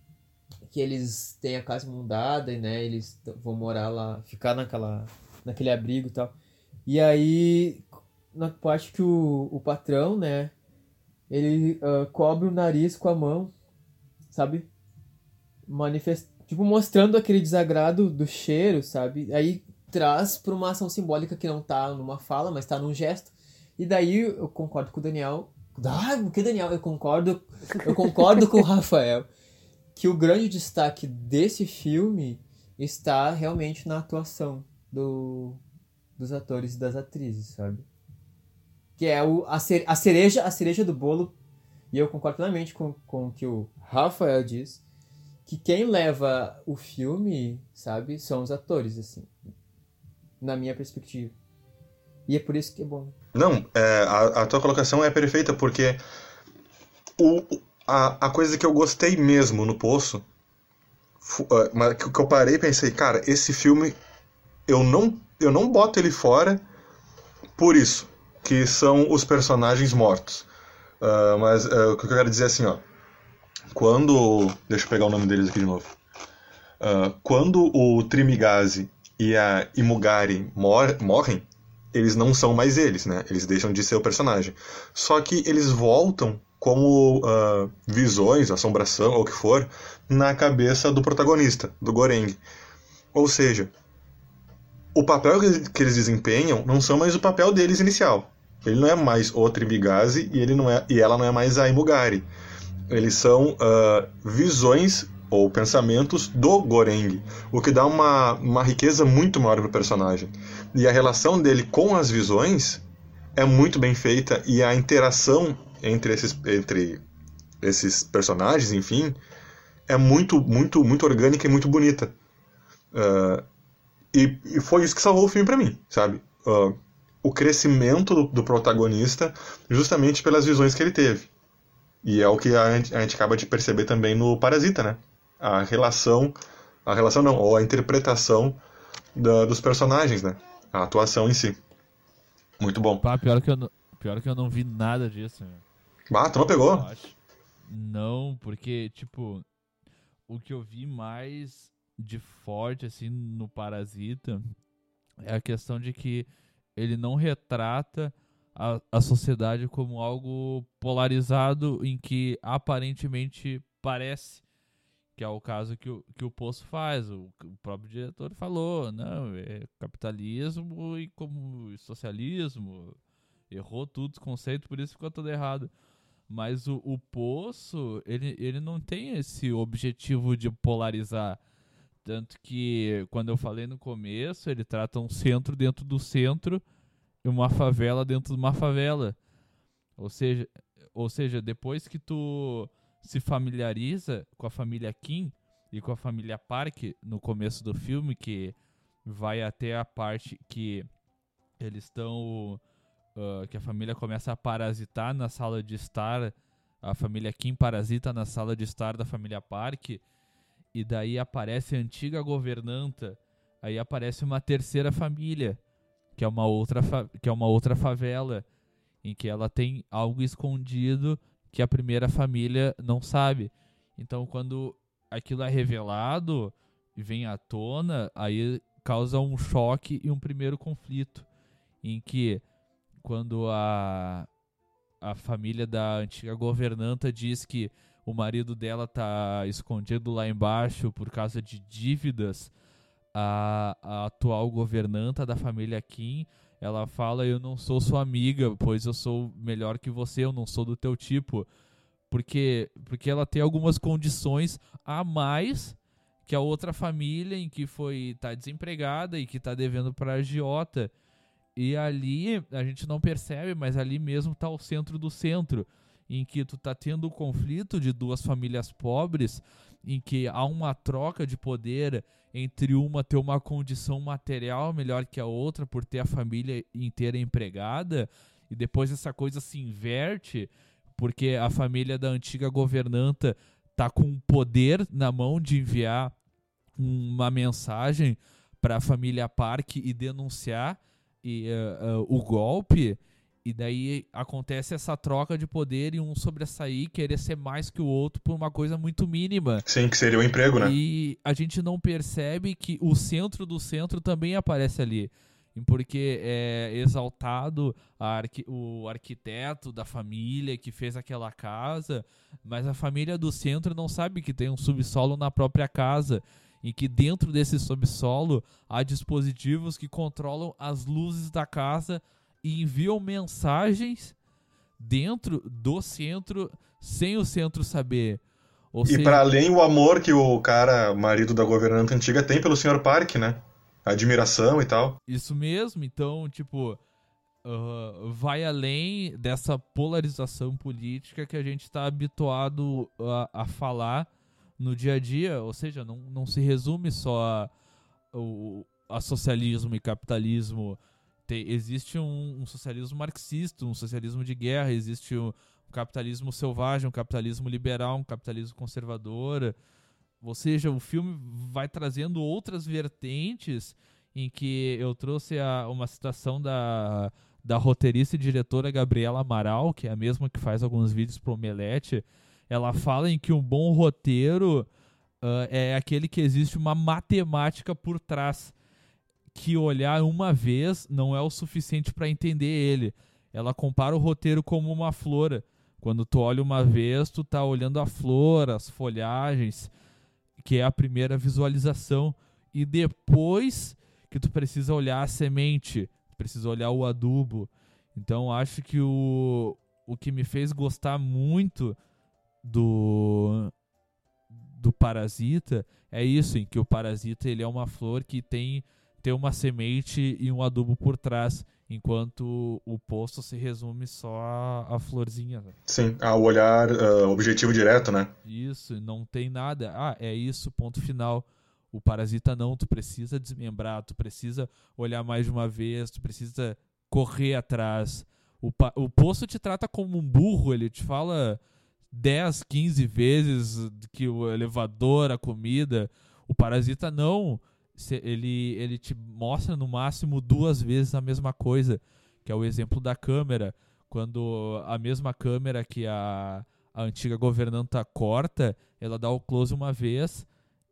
que 0.71 0.81
eles 0.81 1.37
têm 1.43 1.57
a 1.57 1.63
casa 1.63 1.87
mudada, 1.87 2.51
né? 2.59 2.83
Eles 2.83 3.21
vão 3.45 3.55
morar 3.55 3.91
lá, 3.91 4.23
ficar 4.23 4.55
naquela, 4.55 5.05
naquele 5.45 5.69
abrigo 5.69 6.09
e 6.09 6.13
tal. 6.13 6.33
E 6.87 6.99
aí, 6.99 7.85
na 8.35 8.49
parte 8.49 8.91
que 8.91 9.03
o, 9.03 9.51
o 9.53 9.61
patrão, 9.61 10.17
né? 10.17 10.51
Ele 11.31 11.79
uh, 11.83 12.11
cobre 12.11 12.49
o 12.49 12.51
nariz 12.51 12.97
com 12.97 13.11
a 13.11 13.15
mão 13.15 13.53
sabe? 14.33 14.69
Manifest... 15.69 16.27
Tipo, 16.47 16.65
mostrando 16.65 17.17
aquele 17.17 17.41
desagrado 17.41 18.11
do 18.11 18.27
cheiro, 18.27 18.83
sabe? 18.83 19.33
Aí 19.33 19.65
traz 19.91 20.37
para 20.37 20.55
uma 20.55 20.71
ação 20.71 20.89
simbólica 20.89 21.37
que 21.37 21.47
não 21.47 21.63
tá 21.63 21.95
numa 21.95 22.19
fala, 22.19 22.51
mas 22.51 22.67
tá 22.67 22.79
num 22.79 22.93
gesto. 22.93 23.31
E 23.79 23.87
daí 23.87 24.21
eu 24.21 24.49
concordo 24.49 24.91
com 24.91 24.99
o 24.99 25.03
Daniel. 25.03 25.53
Ah, 25.85 26.19
que 26.33 26.43
Daniel? 26.43 26.71
Eu 26.73 26.81
concordo, 26.81 27.43
eu 27.87 27.95
concordo 27.95 28.49
com 28.49 28.59
o 28.59 28.63
Rafael 28.63 29.25
que 29.95 30.09
o 30.09 30.17
grande 30.17 30.49
destaque 30.49 31.07
desse 31.07 31.67
filme 31.67 32.41
está 32.79 33.31
realmente 33.31 33.87
na 33.87 33.99
atuação 33.99 34.65
do, 34.91 35.55
dos 36.19 36.33
atores 36.33 36.75
e 36.75 36.79
das 36.79 36.97
atrizes, 36.97 37.49
sabe? 37.49 37.85
Que 38.97 39.07
é 39.07 39.23
o, 39.23 39.45
a, 39.45 39.57
a, 39.57 39.95
cereja, 39.95 40.43
a 40.43 40.51
cereja 40.51 40.85
do 40.85 40.95
bolo 40.95 41.35
e 41.93 41.99
eu 41.99 42.09
concordo 42.09 42.37
plenamente 42.37 42.73
com, 42.73 42.95
com 43.07 43.29
o 43.29 43.33
que 43.33 43.47
o 43.47 43.69
Rafael 43.93 44.43
diz, 44.43 44.83
que 45.45 45.59
quem 45.59 45.85
leva 45.85 46.59
o 46.65 46.75
filme, 46.75 47.61
sabe, 47.75 48.19
são 48.19 48.43
os 48.43 48.51
atores, 48.51 48.99
assim, 48.99 49.23
na 50.41 50.57
minha 50.57 50.75
perspectiva. 50.75 51.31
E 52.27 52.35
é 52.35 52.41
por 52.41 52.57
isso 52.57 52.75
que 52.75 52.81
é 52.81 52.85
bom. 52.87 53.13
Não, 53.35 53.67
é, 53.75 54.03
a, 54.09 54.43
a 54.43 54.47
tua 54.47 54.63
colocação 54.63 55.05
é 55.05 55.11
perfeita, 55.11 55.53
porque 55.53 55.99
o, 57.21 57.43
a, 57.87 58.29
a 58.29 58.31
coisa 58.31 58.57
que 58.57 58.65
eu 58.65 58.73
gostei 58.73 59.15
mesmo 59.15 59.67
no 59.67 59.79
Poço, 59.79 60.25
uh, 61.41 61.95
que 61.95 62.21
eu 62.21 62.27
parei 62.27 62.55
e 62.55 62.59
pensei, 62.59 62.91
cara, 62.91 63.21
esse 63.27 63.53
filme 63.53 63.95
eu 64.67 64.83
não, 64.83 65.21
eu 65.39 65.53
não 65.53 65.71
boto 65.71 65.99
ele 65.99 66.11
fora 66.11 66.59
por 67.59 67.77
isso, 67.77 68.09
que 68.43 68.67
são 68.67 69.13
os 69.13 69.23
personagens 69.23 69.93
mortos. 69.93 70.47
Uh, 70.99 71.39
mas 71.39 71.67
uh, 71.67 71.93
o 71.93 71.97
que 71.99 72.07
eu 72.07 72.09
quero 72.09 72.31
dizer 72.31 72.45
é 72.45 72.47
assim, 72.47 72.65
ó. 72.65 72.79
Quando. 73.75 74.53
Deixa 74.69 74.85
eu 74.85 74.91
pegar 74.91 75.07
o 75.07 75.11
nome 75.11 75.27
deles 75.27 75.49
aqui 75.49 75.61
de 75.61 75.67
novo. 75.67 75.85
Uh, 76.81 77.15
quando 77.23 77.71
o 77.77 78.03
Trimigazi 78.03 78.91
e 79.19 79.37
a 79.37 79.69
Imugari 79.77 80.51
mor 80.55 80.97
morrem, 81.01 81.43
eles 81.95 82.17
não 82.17 82.35
são 82.35 82.55
mais 82.55 82.79
eles, 82.79 83.07
né? 83.07 83.25
Eles 83.31 83.47
deixam 83.47 83.73
de 83.73 83.85
ser 83.85 83.95
o 83.95 84.01
personagem. 84.01 84.55
Só 84.93 85.21
que 85.21 85.45
eles 85.47 85.71
voltam 85.71 86.41
como 86.59 87.19
uh, 87.19 87.71
visões, 87.87 88.51
assombração 88.51 89.13
ou 89.13 89.23
o 89.23 89.25
que 89.25 89.33
for, 89.33 89.69
na 90.09 90.35
cabeça 90.35 90.93
do 90.93 91.03
protagonista, 91.03 91.71
do 91.81 91.93
Goreng. 91.93 92.37
Ou 93.13 93.27
seja, 93.27 93.69
o 94.95 95.05
papel 95.05 95.41
que 95.41 95.83
eles 95.83 95.95
desempenham 95.95 96.63
não 96.67 96.81
são 96.81 96.99
mais 96.99 97.15
o 97.15 97.21
papel 97.21 97.53
deles 97.53 97.81
inicial. 97.81 98.31
Ele 98.65 98.79
não 98.79 98.89
é 98.89 98.95
mais 98.95 99.35
o 99.35 99.49
Tribigazi 99.51 100.31
e, 100.33 100.39
ele 100.39 100.55
não 100.55 100.71
é, 100.71 100.85
e 100.89 101.01
ela 101.01 101.19
não 101.19 101.25
é 101.25 101.31
mais 101.31 101.59
a 101.59 101.69
Imugari. 101.69 102.23
Eles 102.93 103.15
são 103.15 103.53
uh, 103.53 104.07
visões 104.25 105.07
ou 105.31 105.51
pensamentos 105.51 106.29
do 106.29 106.61
Goreng, 106.61 107.23
o 107.51 107.61
que 107.63 107.71
dá 107.71 107.87
uma, 107.87 108.35
uma 108.35 108.63
riqueza 108.63 109.05
muito 109.05 109.41
maior 109.41 109.57
para 109.57 109.67
o 109.67 109.73
personagem. 109.73 110.29
E 110.75 110.87
a 110.87 110.93
relação 110.93 111.41
dele 111.41 111.63
com 111.65 111.97
as 111.97 112.11
visões 112.11 112.83
é 113.35 113.45
muito 113.45 113.79
bem 113.79 113.95
feita 113.95 114.43
e 114.47 114.63
a 114.63 114.75
interação 114.75 115.57
entre 115.83 116.13
esses, 116.13 116.37
entre 116.47 117.01
esses 117.63 118.03
personagens, 118.03 118.73
enfim, 118.73 119.15
é 119.89 119.97
muito, 119.97 120.41
muito, 120.41 120.85
muito 120.85 121.07
orgânica 121.07 121.47
e 121.47 121.51
muito 121.51 121.69
bonita. 121.69 122.13
Uh, 122.93 123.43
e, 124.15 124.39
e, 124.45 124.61
foi 124.61 124.85
isso 124.85 124.95
que 124.95 125.01
salvou 125.01 125.25
o 125.25 125.29
filme 125.29 125.47
para 125.47 125.57
mim, 125.57 125.79
sabe? 125.89 126.21
Uh, 126.47 126.77
o 127.23 127.33
crescimento 127.33 128.15
do, 128.15 128.25
do, 128.25 128.43
protagonista 128.43 129.33
justamente 129.71 130.23
pelas 130.23 130.45
visões 130.45 130.75
que 130.75 130.83
ele 130.83 130.91
teve. 130.91 131.32
E 132.05 132.21
é 132.21 132.29
o 132.29 132.37
que 132.37 132.55
a 132.55 132.77
gente, 132.77 132.95
a 132.95 133.01
gente 133.01 133.15
acaba 133.15 133.37
de 133.37 133.47
perceber 133.47 133.85
também 133.85 134.15
no 134.15 134.37
Parasita, 134.37 134.83
né? 134.83 134.97
A 135.39 135.63
relação, 135.63 136.33
a 136.85 136.95
relação 136.95 137.23
não, 137.23 137.37
ou 137.37 137.57
a 137.57 137.63
interpretação 137.63 138.57
da, 139.15 139.45
dos 139.45 139.61
personagens, 139.61 140.23
né? 140.23 140.37
A 140.73 140.83
atuação 140.83 141.29
em 141.29 141.35
si. 141.35 141.57
Muito 142.61 142.81
bom. 142.81 142.99
Pá, 142.99 143.17
pior 143.19 143.41
que 143.41 143.51
eu 143.51 143.57
não, 143.57 143.71
pior 143.99 144.21
que 144.21 144.29
eu 144.29 144.35
não 144.35 144.49
vi 144.49 144.65
nada 144.65 145.09
disso. 145.09 145.45
Meu. 145.45 146.21
Ah, 146.21 146.29
tu 146.29 146.39
não 146.39 146.47
pegou? 146.47 146.85
Não, 147.71 148.37
porque, 148.41 148.91
tipo, 148.91 149.41
o 150.27 150.41
que 150.41 150.53
eu 150.53 150.63
vi 150.63 150.87
mais 150.87 151.71
de 151.99 152.19
forte, 152.19 152.87
assim, 152.87 153.09
no 153.09 153.49
Parasita 153.49 154.41
é 155.25 155.35
a 155.35 155.41
questão 155.41 155.79
de 155.79 155.93
que 155.93 156.27
ele 156.77 156.97
não 156.97 157.15
retrata 157.15 158.13
a, 158.55 158.81
a 158.91 159.01
sociedade 159.01 159.67
como 159.69 160.01
algo 160.01 160.67
polarizado 160.79 161.85
em 161.85 161.97
que 161.97 162.39
aparentemente 162.43 163.63
parece 163.81 164.43
que 165.17 165.25
é 165.25 165.29
o 165.29 165.41
caso 165.41 165.77
que 165.77 165.91
o, 165.91 166.05
que 166.17 166.25
o 166.25 166.31
Poço 166.31 166.65
faz. 166.67 167.11
O, 167.11 167.31
o 167.45 167.57
próprio 167.63 167.89
diretor 167.89 168.35
falou, 168.35 168.91
não, 168.91 169.37
é 169.37 169.67
capitalismo 169.79 170.99
e 170.99 171.09
como 171.09 171.77
socialismo, 171.79 172.97
errou 173.51 173.87
tudo 173.87 174.13
os 174.13 174.19
conceitos, 174.19 174.67
por 174.67 174.81
isso 174.81 174.95
ficou 174.95 175.11
tudo 175.11 175.29
errado. 175.29 175.71
Mas 176.29 176.67
o, 176.67 176.81
o 176.85 176.99
Poço, 176.99 178.03
ele, 178.07 178.35
ele 178.39 178.59
não 178.59 178.81
tem 178.81 179.11
esse 179.11 179.53
objetivo 179.53 180.37
de 180.37 180.51
polarizar. 180.51 181.39
Tanto 182.03 182.41
que, 182.43 183.07
quando 183.11 183.29
eu 183.29 183.37
falei 183.37 183.67
no 183.67 183.79
começo, 183.79 184.51
ele 184.51 184.65
trata 184.65 184.99
um 184.99 185.09
centro 185.09 185.55
dentro 185.55 185.85
do 185.85 185.99
centro 185.99 186.61
uma 187.29 187.49
favela 187.49 188.05
dentro 188.05 188.35
de 188.35 188.41
uma 188.41 188.53
favela. 188.53 189.17
Ou 189.97 190.09
seja, 190.09 190.49
ou 190.95 191.09
seja, 191.09 191.41
depois 191.41 191.87
que 191.89 191.99
tu 191.99 192.69
se 193.03 193.21
familiariza 193.21 194.27
com 194.37 194.47
a 194.47 194.51
família 194.51 194.93
Kim 194.93 195.33
e 195.73 195.81
com 195.81 195.93
a 195.93 195.97
família 195.97 196.39
Park 196.39 196.95
no 197.03 197.21
começo 197.21 197.65
do 197.65 197.75
filme, 197.75 198.15
que 198.15 198.55
vai 199.05 199.43
até 199.43 199.77
a 199.77 199.85
parte 199.85 200.39
que 200.49 200.85
eles 201.59 201.85
estão. 201.85 202.61
Uh, 203.15 203.47
que 203.49 203.59
a 203.59 203.61
família 203.61 203.95
começa 203.95 204.33
a 204.33 204.37
parasitar 204.37 205.13
na 205.13 205.29
sala 205.29 205.63
de 205.63 205.75
estar. 205.75 206.33
A 206.81 206.95
família 206.95 207.33
Kim 207.33 207.55
parasita 207.55 208.13
na 208.13 208.25
sala 208.25 208.57
de 208.57 208.65
estar 208.65 208.97
da 208.97 209.05
família 209.05 209.41
Park 209.41 210.01
e 210.75 210.85
daí 210.85 211.19
aparece 211.19 211.77
a 211.77 211.79
antiga 211.79 212.23
governanta, 212.23 213.17
aí 213.61 213.79
aparece 213.79 214.25
uma 214.25 214.41
terceira 214.41 214.91
família, 214.91 215.59
que 216.17 216.25
é 216.25 216.29
uma 216.29 216.47
outra 216.47 216.81
que 217.21 217.29
é 217.29 217.33
uma 217.33 217.47
outra 217.47 217.75
favela 217.75 218.45
em 219.05 219.15
que 219.15 219.29
ela 219.29 219.49
tem 219.49 219.85
algo 219.91 220.23
escondido 220.23 221.19
que 221.51 221.61
a 221.61 221.69
primeira 221.69 222.09
família 222.09 222.75
não 222.83 223.01
sabe. 223.01 223.51
Então, 223.99 224.27
quando 224.27 224.75
aquilo 225.11 225.43
é 225.43 225.49
revelado 225.49 226.53
e 226.97 227.03
vem 227.03 227.27
à 227.27 227.37
tona, 227.37 228.11
aí 228.15 228.61
causa 228.85 229.19
um 229.19 229.37
choque 229.37 230.01
e 230.03 230.11
um 230.11 230.19
primeiro 230.19 230.57
conflito, 230.57 231.27
em 231.83 232.01
que 232.01 232.41
quando 233.03 233.49
a 233.51 234.27
a 235.03 235.17
família 235.17 235.67
da 235.67 235.97
antiga 235.97 236.33
governanta 236.33 237.13
diz 237.13 237.45
que 237.45 237.69
o 238.07 238.15
marido 238.15 238.55
dela 238.55 238.87
tá 238.87 239.45
escondido 239.49 240.13
lá 240.13 240.29
embaixo 240.29 240.93
por 240.93 241.11
causa 241.11 241.43
de 241.43 241.59
dívidas, 241.59 242.53
a, 243.15 243.77
a 243.83 244.07
atual 244.07 244.51
governanta 244.51 245.27
da 245.27 245.37
família 245.37 245.81
Kim 245.81 246.27
ela 246.63 246.87
fala: 246.87 247.27
Eu 247.27 247.41
não 247.41 247.57
sou 247.57 247.81
sua 247.81 248.01
amiga, 248.01 248.57
pois 248.57 248.87
eu 248.87 248.95
sou 248.95 249.35
melhor 249.37 249.81
que 249.81 249.91
você, 249.91 250.25
eu 250.25 250.33
não 250.33 250.47
sou 250.47 250.65
do 250.65 250.77
teu 250.77 250.97
tipo. 250.97 251.45
Porque, 252.09 252.71
porque 252.85 253.11
ela 253.11 253.27
tem 253.27 253.43
algumas 253.43 253.79
condições 253.79 254.61
a 254.85 255.03
mais 255.03 255.77
que 256.25 256.37
a 256.37 256.41
outra 256.41 256.73
família 256.73 257.37
em 257.37 257.49
que 257.49 257.67
foi 257.67 258.17
tá 258.21 258.33
desempregada 258.33 259.19
e 259.19 259.27
que 259.27 259.41
tá 259.41 259.55
devendo 259.55 259.93
para 259.93 260.15
agiota. 260.15 260.89
E 261.57 261.77
ali 261.77 262.43
a 262.53 262.63
gente 262.63 262.87
não 262.87 263.01
percebe, 263.01 263.57
mas 263.57 263.77
ali 263.77 263.99
mesmo 263.99 264.33
tá 264.33 264.49
o 264.49 264.57
centro 264.57 264.97
do 264.99 265.11
centro, 265.11 265.67
em 266.09 266.25
que 266.25 266.45
tu 266.45 266.57
tá 266.57 266.77
tendo 266.77 267.09
o 267.09 267.11
conflito 267.11 267.81
de 267.81 267.93
duas 267.93 268.23
famílias 268.23 268.73
pobres, 268.73 269.43
em 269.85 270.01
que 270.01 270.29
há 270.29 270.45
uma 270.45 270.75
troca 270.75 271.27
de 271.27 271.37
poder 271.37 272.05
entre 272.35 272.75
uma 272.75 273.05
ter 273.05 273.17
uma 273.17 273.41
condição 273.41 274.01
material 274.01 274.73
melhor 274.73 275.05
que 275.07 275.21
a 275.21 275.27
outra 275.27 275.67
por 275.67 275.85
ter 275.85 275.99
a 275.99 276.07
família 276.07 276.65
inteira 276.75 277.19
empregada 277.19 278.09
e 278.51 278.57
depois 278.57 278.91
essa 278.91 279.13
coisa 279.13 279.41
se 279.41 279.59
inverte 279.59 280.49
porque 280.97 281.39
a 281.41 281.51
família 281.51 281.99
da 281.99 282.09
antiga 282.09 282.49
governanta 282.49 283.37
tá 283.77 283.91
com 283.91 284.19
poder 284.21 284.87
na 284.91 285.11
mão 285.11 285.41
de 285.41 285.59
enviar 285.59 286.13
uma 286.79 287.31
mensagem 287.31 288.17
para 288.61 288.77
a 288.77 288.81
família 288.81 289.29
Park 289.29 289.77
e 289.77 289.93
denunciar 289.93 290.79
e, 291.25 291.49
uh, 291.51 292.01
uh, 292.01 292.07
o 292.09 292.23
golpe 292.23 292.99
e 293.45 293.53
daí 293.53 294.07
acontece 294.13 294.75
essa 294.75 294.97
troca 294.97 295.37
de 295.37 295.47
poder 295.47 295.95
e 295.95 296.01
um 296.01 296.15
sobressair, 296.15 296.89
querer 296.91 297.19
ser 297.19 297.37
mais 297.37 297.71
que 297.71 297.83
o 297.83 297.87
outro 297.87 298.23
por 298.23 298.35
uma 298.35 298.51
coisa 298.51 298.79
muito 298.79 299.07
mínima. 299.07 299.61
Sim, 299.67 299.89
que 299.89 299.97
seria 299.97 300.19
o 300.19 300.23
emprego, 300.23 300.61
né? 300.61 300.71
E 300.71 301.19
a 301.25 301.33
gente 301.33 301.61
não 301.61 301.79
percebe 301.79 302.55
que 302.55 302.79
o 302.81 302.95
centro 302.95 303.45
do 303.45 303.59
centro 303.59 304.01
também 304.01 304.37
aparece 304.37 304.81
ali. 304.81 305.11
Porque 305.67 306.19
é 306.23 306.73
exaltado 306.77 307.77
arqu 307.99 308.43
o 308.47 308.89
arquiteto 308.89 309.71
da 309.71 309.85
família 309.85 310.57
que 310.57 310.73
fez 310.73 310.97
aquela 310.97 311.31
casa, 311.31 312.07
mas 312.43 312.67
a 312.67 312.73
família 312.73 313.19
do 313.19 313.31
centro 313.31 313.75
não 313.75 313.87
sabe 313.87 314.23
que 314.23 314.33
tem 314.33 314.49
um 314.49 314.57
subsolo 314.57 315.15
na 315.15 315.31
própria 315.31 315.69
casa 315.69 316.23
e 316.63 316.73
que 316.73 316.89
dentro 316.89 317.31
desse 317.31 317.59
subsolo 317.59 318.43
há 318.67 318.83
dispositivos 318.83 319.77
que 319.77 319.89
controlam 319.89 320.55
as 320.59 320.87
luzes 320.87 321.31
da 321.31 321.45
casa 321.45 322.01
e 322.43 322.63
enviam 322.63 322.99
mensagens 322.99 324.15
dentro 324.79 325.43
do 325.49 325.81
centro 325.81 326.51
sem 326.81 327.17
o 327.17 327.25
centro 327.25 327.63
saber. 327.63 328.21
Ou 328.73 328.85
e 328.85 328.89
seja... 328.89 329.03
para 329.03 329.21
além 329.21 329.51
o 329.51 329.61
amor 329.61 330.01
que 330.01 330.13
o 330.13 330.41
cara, 330.41 330.95
marido 330.95 331.35
da 331.35 331.45
governanta 331.45 331.95
antiga, 331.95 332.23
tem 332.23 332.41
pelo 332.41 332.57
Sr. 332.57 332.81
Park, 332.81 333.17
né? 333.17 333.41
admiração 333.85 334.61
e 334.61 334.65
tal. 334.65 335.01
Isso 335.07 335.35
mesmo, 335.35 335.85
então, 335.85 336.29
tipo, 336.29 336.79
uh, 337.45 338.13
vai 338.13 338.45
além 338.45 339.17
dessa 339.19 339.59
polarização 339.59 340.57
política 340.57 341.27
que 341.27 341.37
a 341.37 341.43
gente 341.43 341.63
está 341.63 341.85
habituado 341.85 342.89
a, 343.01 343.43
a, 343.43 343.47
falar 343.47 344.07
no 344.59 344.77
dia 344.77 344.95
a 344.95 344.99
dia, 344.99 345.43
ou 345.43 345.53
seja, 345.53 345.85
não, 345.85 345.97
não 345.97 346.27
se 346.27 346.41
resume 346.41 346.93
só 346.93 347.23
a, 347.25 347.51
a, 348.89 348.97
a 348.97 349.01
socialismo 349.01 349.75
e 349.75 349.81
capitalismo 349.81 350.79
tem, 351.27 351.49
existe 351.49 351.99
um, 351.99 352.41
um, 352.41 352.47
socialismo 352.47 352.99
marxista, 352.99 353.65
um 353.65 353.75
socialismo 353.75 354.25
de 354.25 354.35
guerra, 354.35 354.73
existe 354.73 355.17
um, 355.17 355.29
um, 355.29 355.73
capitalismo 355.73 356.33
selvagem, 356.33 356.89
um 356.89 356.93
capitalismo 356.93 357.49
liberal, 357.49 357.99
um 357.99 358.05
capitalismo 358.05 358.57
conservador. 358.57 359.55
Ou 360.21 360.35
seja, 360.35 360.71
o 360.71 360.79
filme 360.79 361.19
vai 361.51 361.69
trazendo 361.69 362.23
outras 362.23 362.67
vertentes 362.67 363.75
em 364.15 364.29
que 364.29 364.77
eu 364.79 364.95
trouxe 364.95 365.39
a, 365.39 365.69
uma 365.69 365.87
citação 365.87 366.41
da, 366.41 367.11
da 367.45 367.57
roteirista 367.57 368.17
e 368.17 368.19
diretora 368.19 368.71
Gabriela 368.71 369.21
Amaral, 369.21 369.73
que 369.73 369.89
é 369.89 369.91
a 369.91 369.97
mesma 369.97 370.29
que 370.29 370.39
faz 370.39 370.63
alguns 370.63 370.93
vídeos 370.93 371.19
pro 371.19 371.35
Omelete. 371.35 372.05
Ela 372.49 372.73
fala 372.73 373.11
em 373.11 373.19
que 373.19 373.33
um 373.33 373.43
bom 373.43 373.73
roteiro 373.73 374.67
uh, 375.23 375.49
é 375.51 375.75
aquele 375.75 376.07
que 376.07 376.21
existe 376.21 376.59
uma 376.59 376.75
matemática 376.75 377.75
por 377.75 377.99
trás 377.99 378.53
que 379.35 379.57
olhar 379.57 380.03
uma 380.03 380.33
vez 380.33 380.87
não 380.89 381.17
é 381.17 381.21
o 381.21 381.31
suficiente 381.31 381.93
para 381.93 382.09
entender 382.09 382.47
ele. 382.47 382.95
Ela 383.33 383.55
compara 383.55 383.97
o 383.97 383.99
roteiro 383.99 384.43
como 384.43 384.71
uma 384.73 384.93
flor. 384.93 385.43
Quando 385.81 386.05
tu 386.05 386.21
olha 386.21 386.43
uma 386.43 386.63
vez, 386.63 387.11
tu 387.11 387.25
tá 387.25 387.45
olhando 387.45 387.81
a 387.81 387.87
flor, 387.87 388.51
as 388.51 388.71
folhagens, 388.71 389.71
que 390.45 390.59
é 390.59 390.65
a 390.65 390.71
primeira 390.71 391.17
visualização, 391.17 392.15
e 392.55 392.65
depois 392.65 393.77
que 394.11 394.21
tu 394.21 394.31
precisa 394.31 394.75
olhar 394.75 395.03
a 395.03 395.07
semente, 395.07 395.89
precisa 396.17 396.49
olhar 396.49 396.71
o 396.71 396.85
adubo. 396.85 397.49
Então 397.97 398.31
acho 398.33 398.63
que 398.63 398.81
o, 398.81 399.57
o 399.87 399.97
que 399.97 400.13
me 400.13 400.25
fez 400.25 400.53
gostar 400.53 400.99
muito 400.99 401.77
do 402.45 403.53
do 404.59 404.73
parasita 404.73 405.67
é 405.91 406.05
isso, 406.05 406.39
em 406.39 406.47
que 406.47 406.59
o 406.59 406.65
parasita 406.65 407.29
ele 407.29 407.43
é 407.43 407.47
uma 407.47 407.67
flor 407.67 408.05
que 408.05 408.23
tem 408.23 408.63
ter 409.03 409.13
uma 409.13 409.33
semente 409.33 410.17
e 410.21 410.31
um 410.31 410.43
adubo 410.43 410.77
por 410.77 410.97
trás, 410.97 411.45
enquanto 411.69 412.63
o 412.65 412.79
posto 412.79 413.21
se 413.21 413.37
resume 413.37 413.87
só 413.87 414.21
a, 414.21 414.77
a 414.77 414.79
florzinha. 414.79 415.41
Né? 415.41 415.53
Sim, 415.67 415.97
ao 416.01 416.23
olhar 416.23 416.71
uh, 416.71 417.09
objetivo 417.09 417.53
direto, 417.53 417.91
né? 417.91 418.09
Isso, 418.25 418.81
não 418.81 419.05
tem 419.05 419.29
nada. 419.29 419.73
Ah, 419.75 419.97
é 419.99 420.15
isso, 420.15 420.51
ponto 420.53 420.81
final. 420.81 421.27
O 421.73 421.81
parasita 421.81 422.37
não, 422.37 422.57
tu 422.57 422.67
precisa 422.67 423.19
desmembrar, 423.19 423.83
tu 423.83 423.95
precisa 423.95 424.49
olhar 424.77 425.03
mais 425.03 425.25
de 425.25 425.33
uma 425.33 425.49
vez, 425.49 425.91
tu 425.91 426.01
precisa 426.01 426.57
correr 426.89 427.35
atrás. 427.35 428.07
O, 428.41 428.53
o 428.77 428.89
poço 428.89 429.27
te 429.27 429.39
trata 429.39 429.67
como 429.67 429.99
um 429.99 430.03
burro, 430.03 430.53
ele 430.53 430.69
te 430.69 430.83
fala 430.83 431.41
10, 431.91 432.45
15 432.49 432.87
vezes 432.87 433.71
que 433.91 434.07
o 434.07 434.31
elevador, 434.31 435.11
a 435.11 435.19
comida. 435.19 435.91
O 436.29 436.35
parasita 436.35 436.91
não 436.91 437.41
ele, 437.91 438.55
ele 438.55 438.79
te 438.79 438.95
mostra 438.95 439.57
no 439.57 439.67
máximo 439.67 440.21
duas 440.21 440.63
vezes 440.63 440.95
a 440.95 441.01
mesma 441.01 441.33
coisa, 441.33 441.81
que 442.25 442.31
é 442.31 442.35
o 442.35 442.45
exemplo 442.45 442.81
da 442.81 442.95
câmera. 442.95 443.55
Quando 443.89 444.63
a 444.67 444.79
mesma 444.79 445.13
câmera 445.13 445.65
que 445.65 445.87
a, 445.87 446.45
a 446.73 446.83
antiga 446.83 447.17
governanta 447.17 447.85
corta, 447.85 448.57
ela 448.81 448.99
dá 448.99 449.11
o 449.11 449.21
close 449.21 449.53
uma 449.53 449.73
vez 449.73 450.27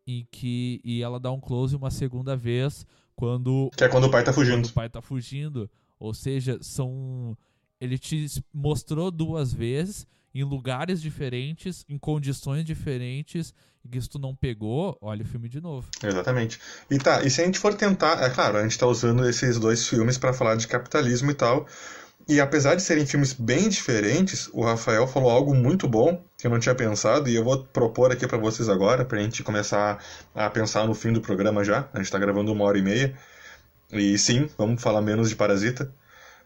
e, 0.07 0.27
que, 0.31 0.81
e 0.85 1.03
ela 1.03 1.21
dá 1.21 1.31
um 1.31 1.41
close 1.41 1.77
uma 1.77 1.91
segunda 1.91 2.37
vez 2.37 2.87
quando. 3.15 3.71
Que 3.77 3.85
é 3.85 3.89
quando 3.89 4.05
o 4.05 4.11
pai 4.11 4.25
tá 4.25 4.33
fugindo. 4.33 4.67
o 4.67 4.73
pai 4.73 4.89
tá 4.89 5.03
fugindo. 5.03 5.71
Ou 5.99 6.15
seja, 6.15 6.59
são. 6.63 7.37
Ele 7.81 7.99
te 7.99 8.27
mostrou 8.53 9.11
duas 9.11 9.53
vezes 9.53 10.07
em 10.35 10.45
lugares 10.45 11.01
diferentes, 11.01 11.85
em 11.89 11.99
condições 11.99 12.65
diferentes, 12.65 13.55
e 13.91 14.01
se 14.01 14.09
tu 14.09 14.19
não 14.19 14.35
pegou, 14.35 14.97
olha 15.01 15.23
o 15.23 15.27
filme 15.27 15.49
de 15.49 15.61
novo. 15.61 15.89
Exatamente. 16.03 16.61
E 16.91 16.99
tá, 16.99 17.23
e 17.23 17.31
se 17.31 17.41
a 17.41 17.45
gente 17.45 17.59
for 17.59 17.75
tentar, 17.75 18.23
é 18.23 18.31
claro, 18.31 18.59
a 18.59 18.63
gente 18.63 18.79
tá 18.79 18.87
usando 18.87 19.29
esses 19.29 19.59
dois 19.59 19.89
filmes 19.89 20.19
para 20.19 20.33
falar 20.33 20.57
de 20.57 20.69
capitalismo 20.69 21.31
e 21.31 21.35
tal, 21.35 21.67
e 22.31 22.41
apesar 22.41 22.77
de 22.77 22.83
serem 22.83 23.05
filmes 23.05 23.33
bem 23.33 23.69
diferentes, 23.69 24.49
o 24.53 24.63
Rafael 24.63 25.07
falou 25.09 25.31
algo 25.31 25.55
muito 25.55 25.89
bom 25.89 26.23
que 26.39 26.47
eu 26.47 26.51
não 26.51 26.61
tinha 26.61 26.75
pensado 26.75 27.29
e 27.29 27.35
eu 27.35 27.43
vou 27.43 27.65
propor 27.65 28.13
aqui 28.13 28.27
para 28.27 28.39
vocês 28.39 28.69
agora, 28.69 29.05
pra 29.05 29.21
gente 29.21 29.43
começar 29.43 29.99
a 30.33 30.49
pensar 30.49 30.87
no 30.87 30.95
fim 30.95 31.13
do 31.13 31.21
programa 31.21 31.65
já. 31.65 31.89
A 31.93 31.99
gente 31.99 32.11
tá 32.11 32.21
gravando 32.21 32.53
uma 32.53 32.65
hora 32.65 32.79
e 32.79 32.83
meia. 32.83 33.19
E 33.91 34.17
sim, 34.17 34.49
vamos 34.57 34.81
falar 34.81 35.01
menos 35.01 35.29
de 35.29 35.35
Parasita. 35.35 35.93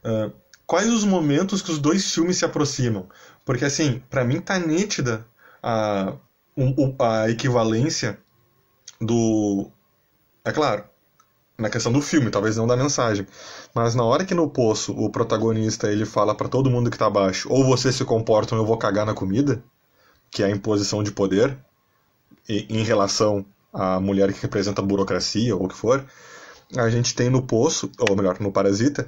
Uh, 0.03 0.33
quais 0.67 0.89
os 0.91 1.05
momentos 1.05 1.61
que 1.61 1.71
os 1.71 1.79
dois 1.79 2.11
filmes 2.15 2.39
se 2.39 2.47
aproximam? 2.47 3.07
Porque, 3.45 3.65
assim, 3.65 4.03
para 4.09 4.25
mim 4.25 4.41
tá 4.41 4.59
nítida 4.59 5.27
a, 5.63 6.15
a 6.99 7.31
equivalência 7.31 8.19
do. 9.01 9.71
É 10.45 10.53
claro, 10.53 10.85
na 11.59 11.71
questão 11.71 11.93
do 11.93 12.01
filme, 12.01 12.31
talvez 12.31 12.57
não 12.57 12.67
da 12.67 12.77
mensagem. 12.77 13.27
Mas 13.75 13.95
na 13.95 14.05
hora 14.05 14.25
que 14.25 14.35
no 14.35 14.49
poço 14.49 14.93
o 14.93 15.11
protagonista 15.11 15.91
ele 15.91 16.05
fala 16.05 16.35
para 16.35 16.49
todo 16.49 16.71
mundo 16.71 16.91
que 16.91 16.99
tá 16.99 17.07
abaixo, 17.07 17.49
ou 17.51 17.65
vocês 17.65 17.95
se 17.95 18.05
comportam, 18.05 18.59
eu 18.59 18.67
vou 18.67 18.77
cagar 18.77 19.07
na 19.07 19.15
comida, 19.15 19.63
que 20.31 20.43
é 20.43 20.47
a 20.47 20.51
imposição 20.51 21.03
de 21.03 21.13
poder, 21.13 21.57
em 22.49 22.83
relação 22.83 23.45
à 23.73 23.99
mulher 23.99 24.33
que 24.33 24.43
representa 24.43 24.83
a 24.83 24.85
burocracia 24.85 25.57
ou 25.57 25.65
o 25.65 25.69
que 25.69 25.77
for, 25.77 26.05
a 26.77 26.91
gente 26.91 27.15
tem 27.15 27.31
no 27.31 27.43
Poço, 27.43 27.91
ou 27.99 28.17
melhor, 28.17 28.39
no 28.41 28.53
Parasita, 28.53 29.07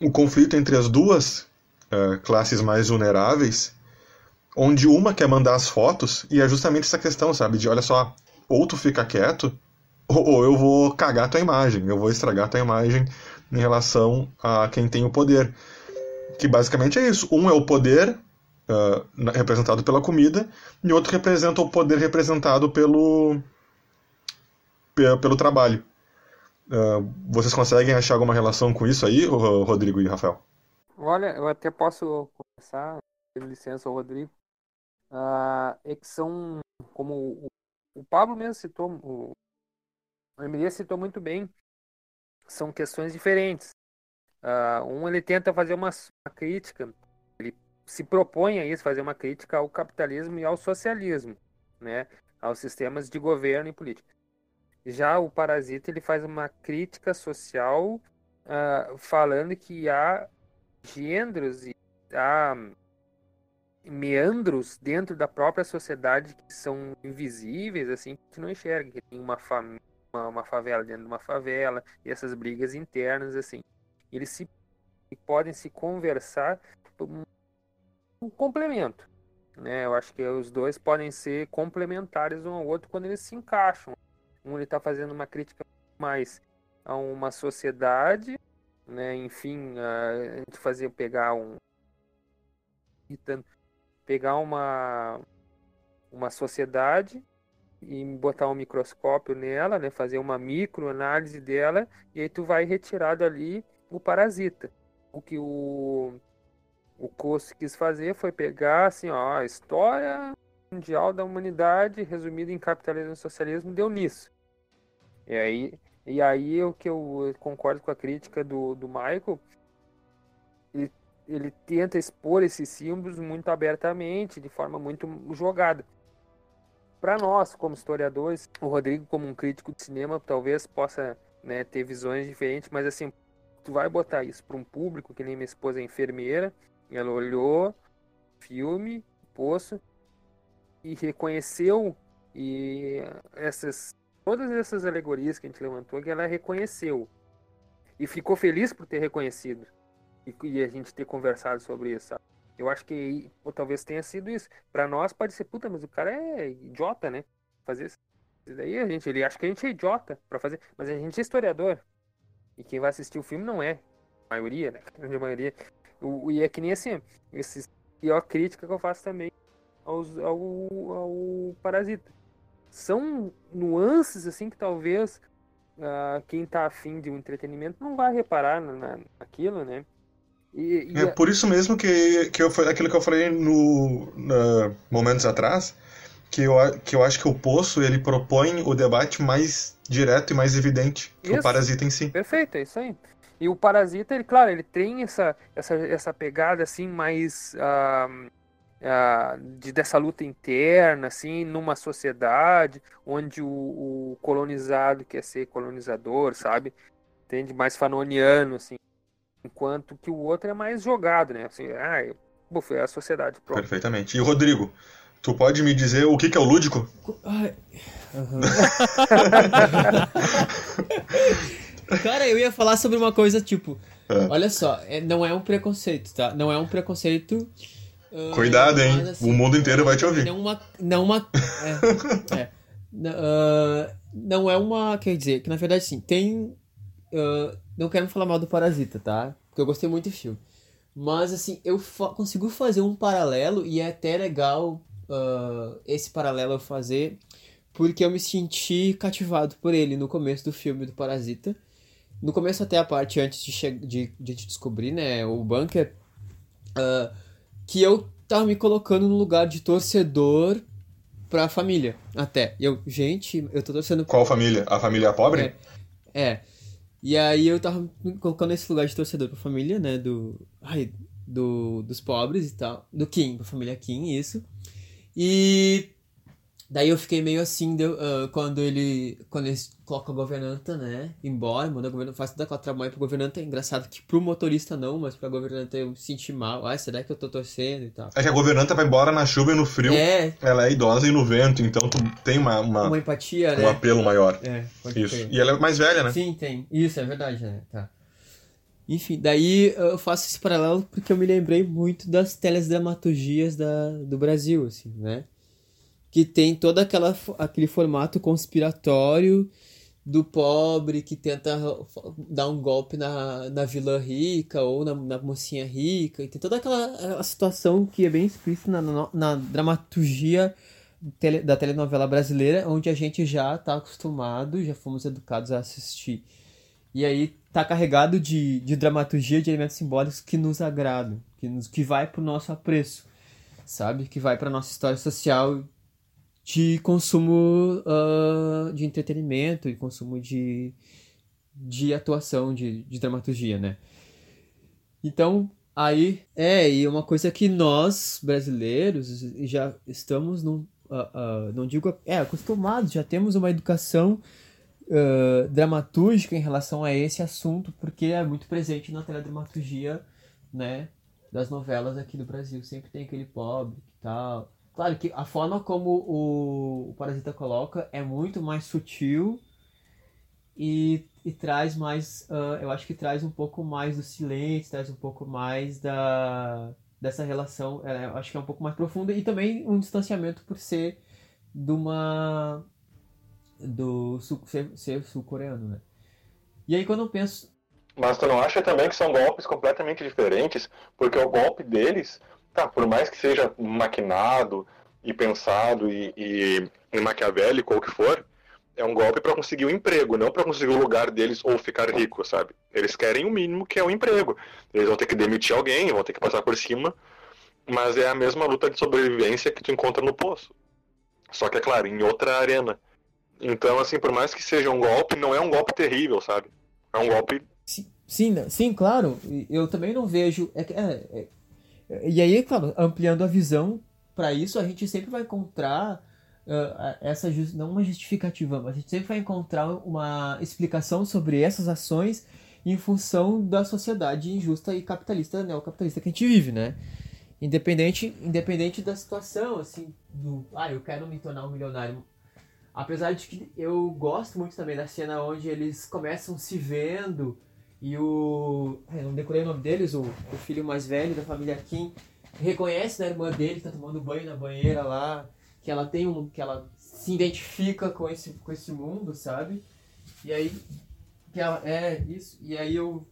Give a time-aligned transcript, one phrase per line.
[0.00, 1.46] o conflito entre as duas
[1.92, 3.74] uh, classes mais vulneráveis,
[4.56, 7.58] onde uma quer mandar as fotos, e é justamente essa questão, sabe?
[7.58, 8.14] De olha só,
[8.48, 9.52] ou tu fica quieto,
[10.08, 13.04] ou, ou eu vou cagar tua imagem, eu vou estragar tua imagem
[13.52, 15.54] em relação a quem tem o poder.
[16.38, 17.28] Que basicamente é isso.
[17.30, 18.18] Um é o poder
[18.68, 20.48] uh, representado pela comida,
[20.82, 23.40] e outro representa o poder representado pelo,
[24.94, 25.82] pelo trabalho.
[26.68, 30.40] Uh, vocês conseguem achar alguma relação com isso aí, Rodrigo e Rafael?
[31.02, 32.98] Olha, eu até posso começar,
[33.34, 34.30] com licença, Rodrigo.
[35.10, 36.60] Uh, é que são,
[36.92, 37.46] como o,
[37.94, 39.32] o Pablo mesmo citou, o,
[40.36, 41.48] o Emilia citou muito bem,
[42.46, 43.70] são questões diferentes.
[44.42, 46.92] Uh, um ele tenta fazer uma, uma, crítica,
[47.38, 51.34] ele se propõe a isso, fazer uma crítica ao capitalismo e ao socialismo,
[51.80, 52.08] né,
[52.42, 54.14] aos sistemas de governo e política.
[54.84, 60.28] Já o Parasita ele faz uma crítica social uh, falando que há
[60.82, 61.74] gêneros e
[62.12, 62.54] há
[63.84, 69.38] meandros dentro da própria sociedade que são invisíveis, assim, que não enxerga, que tem uma
[70.12, 73.62] uma, uma, favela dentro de uma favela e essas brigas internas assim.
[74.12, 74.48] Eles se
[75.26, 76.60] podem se conversar
[78.20, 79.10] um complemento
[79.60, 79.84] né?
[79.84, 83.94] Eu acho que os dois podem ser complementares um ao outro quando eles se encaixam.
[84.44, 85.64] Um ele está fazendo uma crítica
[85.98, 86.40] mais
[86.84, 88.38] a uma sociedade
[88.90, 91.56] né enfim a gente fazer pegar um
[94.04, 95.20] pegar uma
[96.12, 97.22] uma sociedade
[97.82, 103.14] e botar um microscópio nela, né, fazer uma microanálise dela, e aí tu vai retirar
[103.14, 104.70] dali o parasita.
[105.12, 106.14] O que o,
[106.98, 110.32] o curso quis fazer foi pegar assim, ó, a história
[110.70, 114.30] mundial da humanidade resumida em capitalismo e socialismo deu nisso.
[115.26, 119.38] E aí, e aí o que eu concordo com a crítica do, do Michael,
[120.74, 120.92] ele,
[121.28, 125.84] ele tenta expor esses símbolos muito abertamente, de forma muito jogada.
[127.00, 131.84] Para nós, como historiadores, o Rodrigo, como um crítico de cinema, talvez possa né, ter
[131.84, 133.12] visões diferentes, mas assim,
[133.64, 136.52] tu vai botar isso para um público, que nem minha esposa é enfermeira,
[136.90, 137.74] ela olhou
[138.38, 139.80] filme, poço,
[140.82, 141.96] e reconheceu
[142.34, 143.02] e
[143.34, 147.08] essas todas essas alegorias que a gente levantou, que ela reconheceu
[147.98, 149.66] e ficou feliz por ter reconhecido
[150.26, 152.08] e, e a gente ter conversado sobre isso.
[152.08, 152.22] Sabe?
[152.58, 154.48] Eu acho que ou talvez tenha sido isso.
[154.72, 157.24] Para nós pode ser, puta, mas o cara é idiota, né?
[157.64, 157.98] Fazer isso.
[158.46, 161.18] daí a gente, ele acha que a gente é idiota para fazer, mas a gente
[161.18, 161.78] é historiador.
[162.56, 163.80] E quem vai assistir o filme não é.
[164.28, 164.80] A maioria, né?
[164.86, 165.54] A grande maioria.
[166.00, 167.00] O, e é que nem assim,
[167.32, 167.68] esse,
[168.02, 169.30] e a crítica que eu faço também
[169.84, 170.38] aos, ao,
[170.92, 172.12] ao Parasita.
[172.70, 175.20] São nuances, assim, que talvez
[175.76, 179.84] uh, quem tá afim de um entretenimento não vai reparar na, naquilo, né?
[180.54, 184.76] E, e é por isso mesmo que, que eu, aquilo que eu falei no, no,
[184.90, 185.74] momentos atrás,
[186.30, 186.54] que eu,
[186.84, 191.14] que eu acho que o Poço ele propõe o debate mais direto e mais evidente
[191.22, 191.40] que isso.
[191.40, 192.08] o Parasita em si.
[192.08, 192.96] Perfeito, é isso aí.
[193.40, 198.30] E o Parasita, ele, claro, ele tem essa, essa, essa pegada assim mais uh,
[198.80, 206.34] uh, de, dessa luta interna, assim, numa sociedade onde o, o colonizado quer ser colonizador,
[206.34, 206.72] sabe?
[207.26, 207.54] Entende?
[207.54, 208.76] Mais fanoniano, assim.
[209.44, 211.46] Enquanto que o outro é mais jogado, né?
[211.46, 212.12] Assim, ah,
[212.50, 213.40] buf, é a sociedade.
[213.40, 213.60] Pronto.
[213.60, 214.16] Perfeitamente.
[214.16, 214.72] E Rodrigo,
[215.22, 216.88] tu pode me dizer o que, que é o lúdico?
[217.24, 217.54] Ai.
[218.12, 218.40] Uhum.
[222.02, 223.78] Cara, eu ia falar sobre uma coisa tipo.
[224.08, 224.26] É.
[224.28, 226.34] Olha só, é, não é um preconceito, tá?
[226.34, 227.48] Não é um preconceito.
[228.12, 229.00] Uh, Cuidado, hein?
[229.02, 230.24] Assim, o mundo inteiro vai te ouvir.
[230.24, 230.60] Não uma.
[230.78, 231.28] Não uma
[232.32, 232.50] é, é,
[232.94, 234.98] uh, não é uma.
[234.98, 236.56] Quer dizer, que na verdade, sim, tem.
[237.12, 239.34] Uh, não quero falar mal do Parasita, tá?
[239.48, 240.38] Porque eu gostei muito do filme.
[240.94, 246.54] Mas, assim, eu fa consigo fazer um paralelo e é até legal uh, esse paralelo
[246.54, 247.18] eu fazer
[247.72, 251.54] porque eu me senti cativado por ele no começo do filme do Parasita.
[252.20, 255.94] No começo até a parte antes de, de, de descobrir, né, o bunker,
[256.76, 257.14] uh,
[257.70, 260.60] que eu tava me colocando no lugar de torcedor
[261.28, 262.56] pra família, até.
[262.58, 264.04] Eu, gente, eu tô torcendo...
[264.04, 264.64] Qual família?
[264.66, 265.54] A família pobre?
[266.12, 266.40] É, é.
[267.00, 269.98] E aí eu tava me colocando nesse lugar de torcedor pra família, né?
[269.98, 270.44] Do.
[270.60, 270.90] Ai,
[271.24, 272.88] do, dos pobres e tal.
[272.92, 274.42] Do Kim, pra família Kim, isso.
[275.16, 275.90] E.
[276.72, 281.10] Daí eu fiquei meio assim de, uh, quando ele quando eles colocam a governanta, né,
[281.24, 283.40] embora, manda a governanta, faz toda aquela trabalho pro governanta.
[283.40, 286.64] É engraçado que pro motorista não, mas pra governanta eu senti mal.
[286.64, 288.08] Ah, será que eu tô torcendo e tal?
[288.14, 289.92] É que a governanta vai embora na chuva e no frio.
[289.92, 293.56] É, Ela é idosa e no vento, então tu tem uma, uma- uma empatia, um
[293.56, 293.68] né?
[293.70, 294.38] apelo maior.
[294.44, 295.16] É, pode Isso.
[295.16, 295.28] crer.
[295.32, 296.12] E ela é mais velha, né?
[296.12, 296.68] Sim, tem.
[296.70, 297.62] Isso, é verdade, né?
[297.72, 297.90] Tá.
[298.88, 304.16] Enfim, daí eu faço esse paralelo porque eu me lembrei muito das telesdramaturgias da, do
[304.16, 305.24] Brasil, assim, né?
[306.10, 309.48] Que tem todo aquela, aquele formato conspiratório
[310.04, 311.56] do pobre que tenta
[312.16, 316.22] dar um golpe na, na vilã rica ou na, na mocinha rica.
[316.22, 320.54] E tem toda aquela situação que é bem explícita na, na, na dramaturgia
[321.18, 326.24] tele- da telenovela brasileira, onde a gente já está acostumado, já fomos educados a assistir.
[326.92, 331.68] E aí tá carregado de, de dramaturgia, de elementos simbólicos que nos agradam, que, nos,
[331.68, 333.04] que vai pro nosso apreço,
[333.64, 334.08] sabe?
[334.08, 335.62] Que vai pra nossa história social
[336.52, 340.74] de consumo ah, de entretenimento e consumo de,
[341.54, 343.76] de atuação, de, de dramaturgia, né?
[345.02, 351.66] Então, aí, é, e uma coisa que nós, brasileiros, já estamos, num, ah, ah, não
[351.66, 354.20] digo, é, acostumados, já temos uma educação
[354.90, 360.04] ah, dramatúrgica em relação a esse assunto, porque é muito presente na teledramaturgia,
[360.52, 360.88] né,
[361.32, 362.62] das novelas aqui do Brasil.
[362.64, 364.52] Sempre tem aquele pobre e tal.
[364.74, 369.44] Claro que a forma como o, o Parasita coloca é muito mais sutil
[370.56, 374.90] e, e traz mais, ah, eu acho que traz um pouco mais do silêncio, traz
[374.90, 379.10] um pouco mais da dessa relação, é, eu acho que é um pouco mais profunda
[379.12, 381.02] e também um distanciamento por ser
[381.54, 382.62] de uma
[383.58, 385.82] do sul, ser, ser sul-coreano, né?
[386.68, 387.54] E aí quando eu penso,
[387.96, 390.68] Mas tu não acha também que são golpes completamente diferentes?
[390.96, 392.20] Porque o golpe deles,
[392.52, 394.66] tá, por mais que seja maquinado
[395.02, 398.24] e pensado e, e, e maquiavélico ou o que for,
[398.76, 401.90] é um golpe para conseguir um emprego, não para conseguir o lugar deles ou ficar
[401.90, 402.54] rico, sabe?
[402.72, 404.36] Eles querem o mínimo que é o emprego.
[404.72, 406.94] Eles vão ter que demitir alguém, vão ter que passar por cima,
[407.68, 410.54] mas é a mesma luta de sobrevivência que tu encontra no poço.
[411.30, 412.78] Só que, é claro, em outra arena.
[413.40, 416.50] Então, assim, por mais que seja um golpe, não é um golpe terrível, sabe?
[416.92, 418.48] É um golpe sim, sim, né?
[418.48, 421.28] sim, claro, eu também não vejo, é, é, é-
[422.04, 423.80] e aí, claro, ampliando a visão
[424.14, 426.04] para isso, a gente sempre vai encontrar
[426.46, 431.68] ah, essa não uma justificativa, mas a gente sempre vai encontrar uma explicação sobre essas
[431.68, 432.26] ações
[432.66, 436.74] em função da sociedade injusta e capitalista, neocapitalista que a gente vive, né?
[437.40, 442.04] Independente, independente da situação, assim, do, ah, eu quero me tornar um milionário.
[442.74, 447.38] Apesar de que eu gosto muito também da cena onde eles começam se vendo
[447.80, 448.78] e o.
[448.92, 451.92] Eu não decorei o nome deles, o, o filho mais velho da família Kim
[452.38, 455.28] reconhece a irmã dele que tá tomando banho na banheira lá,
[455.62, 456.28] que ela tem um.
[456.28, 459.64] que ela se identifica com esse, com esse mundo, sabe?
[460.24, 460.52] E aí.
[461.32, 462.38] Que ela, é, isso.
[462.42, 463.06] E aí eu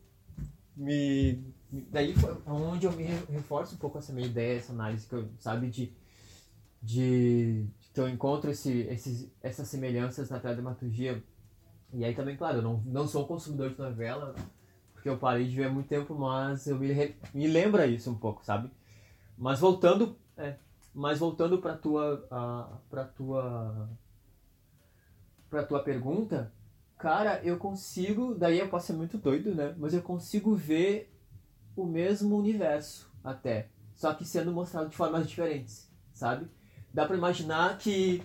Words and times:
me. 0.76 1.42
Daí 1.70 2.14
foi 2.14 2.36
onde 2.46 2.86
eu 2.86 2.92
me 2.92 3.04
re- 3.04 3.24
reforço 3.30 3.74
um 3.74 3.78
pouco 3.78 3.98
essa 3.98 4.12
minha 4.12 4.26
ideia, 4.26 4.58
essa 4.58 4.72
análise 4.72 5.06
que 5.06 5.14
eu, 5.14 5.28
sabe, 5.38 5.68
de. 5.68 5.92
de 6.82 7.64
que 7.92 8.00
eu 8.00 8.08
encontro 8.08 8.50
esse, 8.50 8.82
esses, 8.82 9.28
essas 9.42 9.66
semelhanças 9.68 10.28
na 10.30 10.38
teledramaturgia. 10.38 11.22
E 11.92 12.04
aí 12.04 12.14
também, 12.14 12.36
claro, 12.36 12.58
eu 12.58 12.62
não, 12.62 12.82
não 12.84 13.08
sou 13.08 13.24
um 13.24 13.26
consumidor 13.26 13.70
de 13.70 13.78
novela, 13.78 14.34
porque 15.08 15.10
eu 15.10 15.18
parei 15.18 15.48
de 15.48 15.56
ver 15.56 15.64
há 15.64 15.70
muito 15.70 15.88
tempo, 15.88 16.14
mas 16.14 16.66
eu 16.66 16.76
me, 16.78 16.92
re- 16.92 17.16
me 17.32 17.46
lembra 17.46 17.86
isso 17.86 18.10
um 18.10 18.14
pouco, 18.14 18.44
sabe? 18.44 18.70
Mas 19.36 19.58
voltando, 19.58 20.18
é, 20.36 20.56
mas 20.94 21.18
voltando 21.18 21.58
para 21.58 21.74
tua, 21.76 22.28
para 22.90 23.04
tua, 23.04 23.88
para 25.48 25.64
tua 25.64 25.82
pergunta, 25.82 26.52
cara, 26.98 27.40
eu 27.42 27.56
consigo, 27.56 28.34
daí 28.34 28.58
eu 28.58 28.68
posso 28.68 28.88
ser 28.88 28.92
muito 28.92 29.16
doido, 29.16 29.54
né? 29.54 29.74
Mas 29.78 29.94
eu 29.94 30.02
consigo 30.02 30.54
ver 30.54 31.14
o 31.74 31.86
mesmo 31.86 32.36
universo 32.36 33.10
até, 33.24 33.68
só 33.94 34.12
que 34.12 34.24
sendo 34.26 34.52
mostrado 34.52 34.90
de 34.90 34.96
formas 34.96 35.26
diferentes, 35.28 35.90
sabe? 36.12 36.46
Dá 36.92 37.06
pra 37.06 37.16
imaginar 37.16 37.78
que 37.78 38.22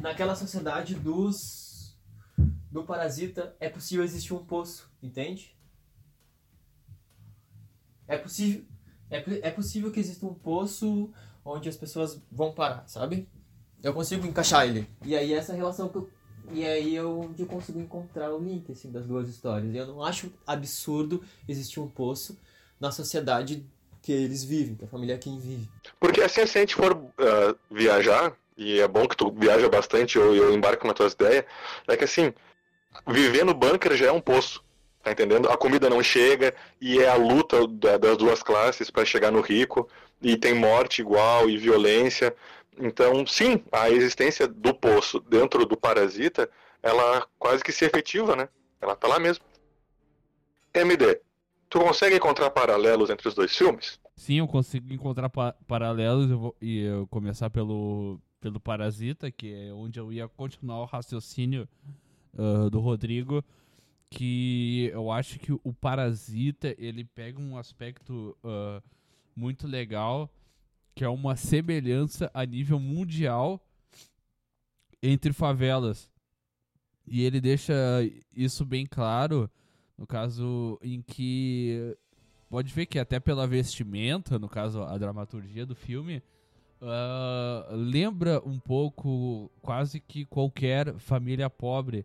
naquela 0.00 0.34
sociedade 0.34 0.94
dos 0.94 1.96
do 2.70 2.84
parasita 2.84 3.54
é 3.60 3.68
possível 3.68 4.04
existir 4.04 4.32
um 4.32 4.44
poço, 4.44 4.90
entende? 5.02 5.59
É 8.10 8.18
possível 8.18 8.64
é, 9.10 9.24
é 9.42 9.50
possível 9.50 9.90
que 9.90 9.98
exista 9.98 10.24
um 10.24 10.34
poço 10.34 11.10
onde 11.44 11.68
as 11.68 11.76
pessoas 11.76 12.20
vão 12.30 12.52
parar, 12.52 12.84
sabe? 12.86 13.28
Eu 13.82 13.92
consigo 13.92 14.26
encaixar 14.26 14.66
ele. 14.66 14.88
E 15.04 15.16
aí 15.16 15.32
essa 15.32 15.52
relação 15.52 15.88
que 15.88 15.96
eu 15.96 16.10
e 16.52 16.64
aí 16.64 16.96
eu 16.96 17.20
onde 17.20 17.42
eu 17.42 17.46
consigo 17.46 17.78
encontrar 17.78 18.32
o 18.34 18.42
link 18.42 18.72
assim 18.72 18.90
das 18.90 19.06
duas 19.06 19.28
histórias. 19.28 19.74
Eu 19.74 19.86
não 19.86 20.02
acho 20.02 20.32
absurdo 20.46 21.22
existir 21.48 21.80
um 21.80 21.88
poço 21.88 22.36
na 22.78 22.90
sociedade 22.90 23.64
que 24.02 24.12
eles 24.12 24.42
vivem, 24.42 24.74
que 24.74 24.84
a 24.84 24.88
família 24.88 25.18
Kim 25.18 25.38
vive. 25.38 25.68
Porque 25.98 26.22
assim, 26.22 26.46
se 26.46 26.58
a 26.58 26.60
gente 26.62 26.74
for 26.74 26.96
ah, 27.18 27.54
viajar, 27.70 28.34
e 28.56 28.80
é 28.80 28.88
bom 28.88 29.06
que 29.06 29.16
tu 29.16 29.30
viaja 29.30 29.68
bastante, 29.68 30.16
eu, 30.16 30.34
eu 30.34 30.54
embarco 30.54 30.86
nas 30.86 30.96
tuas 30.96 31.12
ideias, 31.12 31.44
é 31.86 31.96
que 31.96 32.04
assim, 32.04 32.32
viver 33.06 33.44
no 33.44 33.54
bunker 33.54 33.94
já 33.96 34.06
é 34.06 34.12
um 34.12 34.20
poço, 34.20 34.64
tá 35.02 35.12
entendendo? 35.12 35.48
A 35.48 35.56
comida 35.56 35.88
não 35.88 36.02
chega, 36.02 36.54
e 36.80 36.98
é 36.98 37.08
a 37.08 37.14
luta 37.16 37.66
da- 37.66 37.96
das 37.98 38.16
duas 38.16 38.42
classes 38.42 38.90
para 38.90 39.04
chegar 39.04 39.30
no 39.30 39.40
rico, 39.40 39.88
e 40.20 40.36
tem 40.36 40.54
morte 40.54 41.00
igual, 41.00 41.48
e 41.48 41.56
violência. 41.56 42.34
Então, 42.78 43.26
sim, 43.26 43.62
a 43.72 43.90
existência 43.90 44.46
do 44.46 44.74
poço 44.74 45.20
dentro 45.20 45.64
do 45.66 45.76
parasita, 45.76 46.48
ela 46.82 47.26
quase 47.38 47.62
que 47.62 47.72
se 47.72 47.84
efetiva, 47.84 48.36
né? 48.36 48.48
Ela 48.80 48.96
tá 48.96 49.06
lá 49.08 49.18
mesmo. 49.18 49.44
MD, 50.72 51.20
tu 51.68 51.80
consegue 51.80 52.16
encontrar 52.16 52.50
paralelos 52.50 53.10
entre 53.10 53.28
os 53.28 53.34
dois 53.34 53.54
filmes? 53.56 53.98
Sim, 54.16 54.38
eu 54.38 54.46
consigo 54.46 54.92
encontrar 54.92 55.28
pa- 55.28 55.54
paralelos 55.66 56.30
eu 56.30 56.38
vou, 56.38 56.56
e 56.60 56.80
eu 56.84 57.06
começar 57.08 57.50
pelo, 57.50 58.20
pelo 58.40 58.60
Parasita, 58.60 59.30
que 59.30 59.52
é 59.52 59.72
onde 59.72 59.98
eu 59.98 60.12
ia 60.12 60.28
continuar 60.28 60.80
o 60.80 60.84
raciocínio 60.84 61.68
ah, 62.38 62.68
do 62.70 62.80
Rodrigo, 62.80 63.42
que 64.10 64.90
eu 64.92 65.10
acho 65.10 65.38
que 65.38 65.52
o 65.52 65.72
Parasita, 65.72 66.74
ele 66.76 67.04
pega 67.04 67.40
um 67.40 67.56
aspecto 67.56 68.36
ah, 68.42 68.82
muito 69.34 69.66
legal, 69.66 70.28
que 70.94 71.04
é 71.04 71.08
uma 71.08 71.36
semelhança 71.36 72.30
a 72.34 72.44
nível 72.44 72.78
mundial 72.80 73.64
entre 75.02 75.32
favelas. 75.32 76.10
E 77.06 77.22
ele 77.22 77.40
deixa 77.40 77.74
isso 78.34 78.64
bem 78.64 78.84
claro, 78.84 79.50
no 79.96 80.06
caso 80.06 80.78
em 80.82 81.00
que 81.00 81.96
pode 82.48 82.72
ver 82.72 82.86
que 82.86 82.98
até 82.98 83.18
pela 83.18 83.46
vestimenta, 83.46 84.38
no 84.38 84.48
caso 84.48 84.82
a 84.82 84.98
dramaturgia 84.98 85.64
do 85.64 85.74
filme, 85.74 86.22
uh, 86.80 87.74
lembra 87.74 88.42
um 88.46 88.58
pouco 88.58 89.50
quase 89.62 90.00
que 90.00 90.24
qualquer 90.24 90.94
família 90.98 91.48
pobre. 91.48 92.04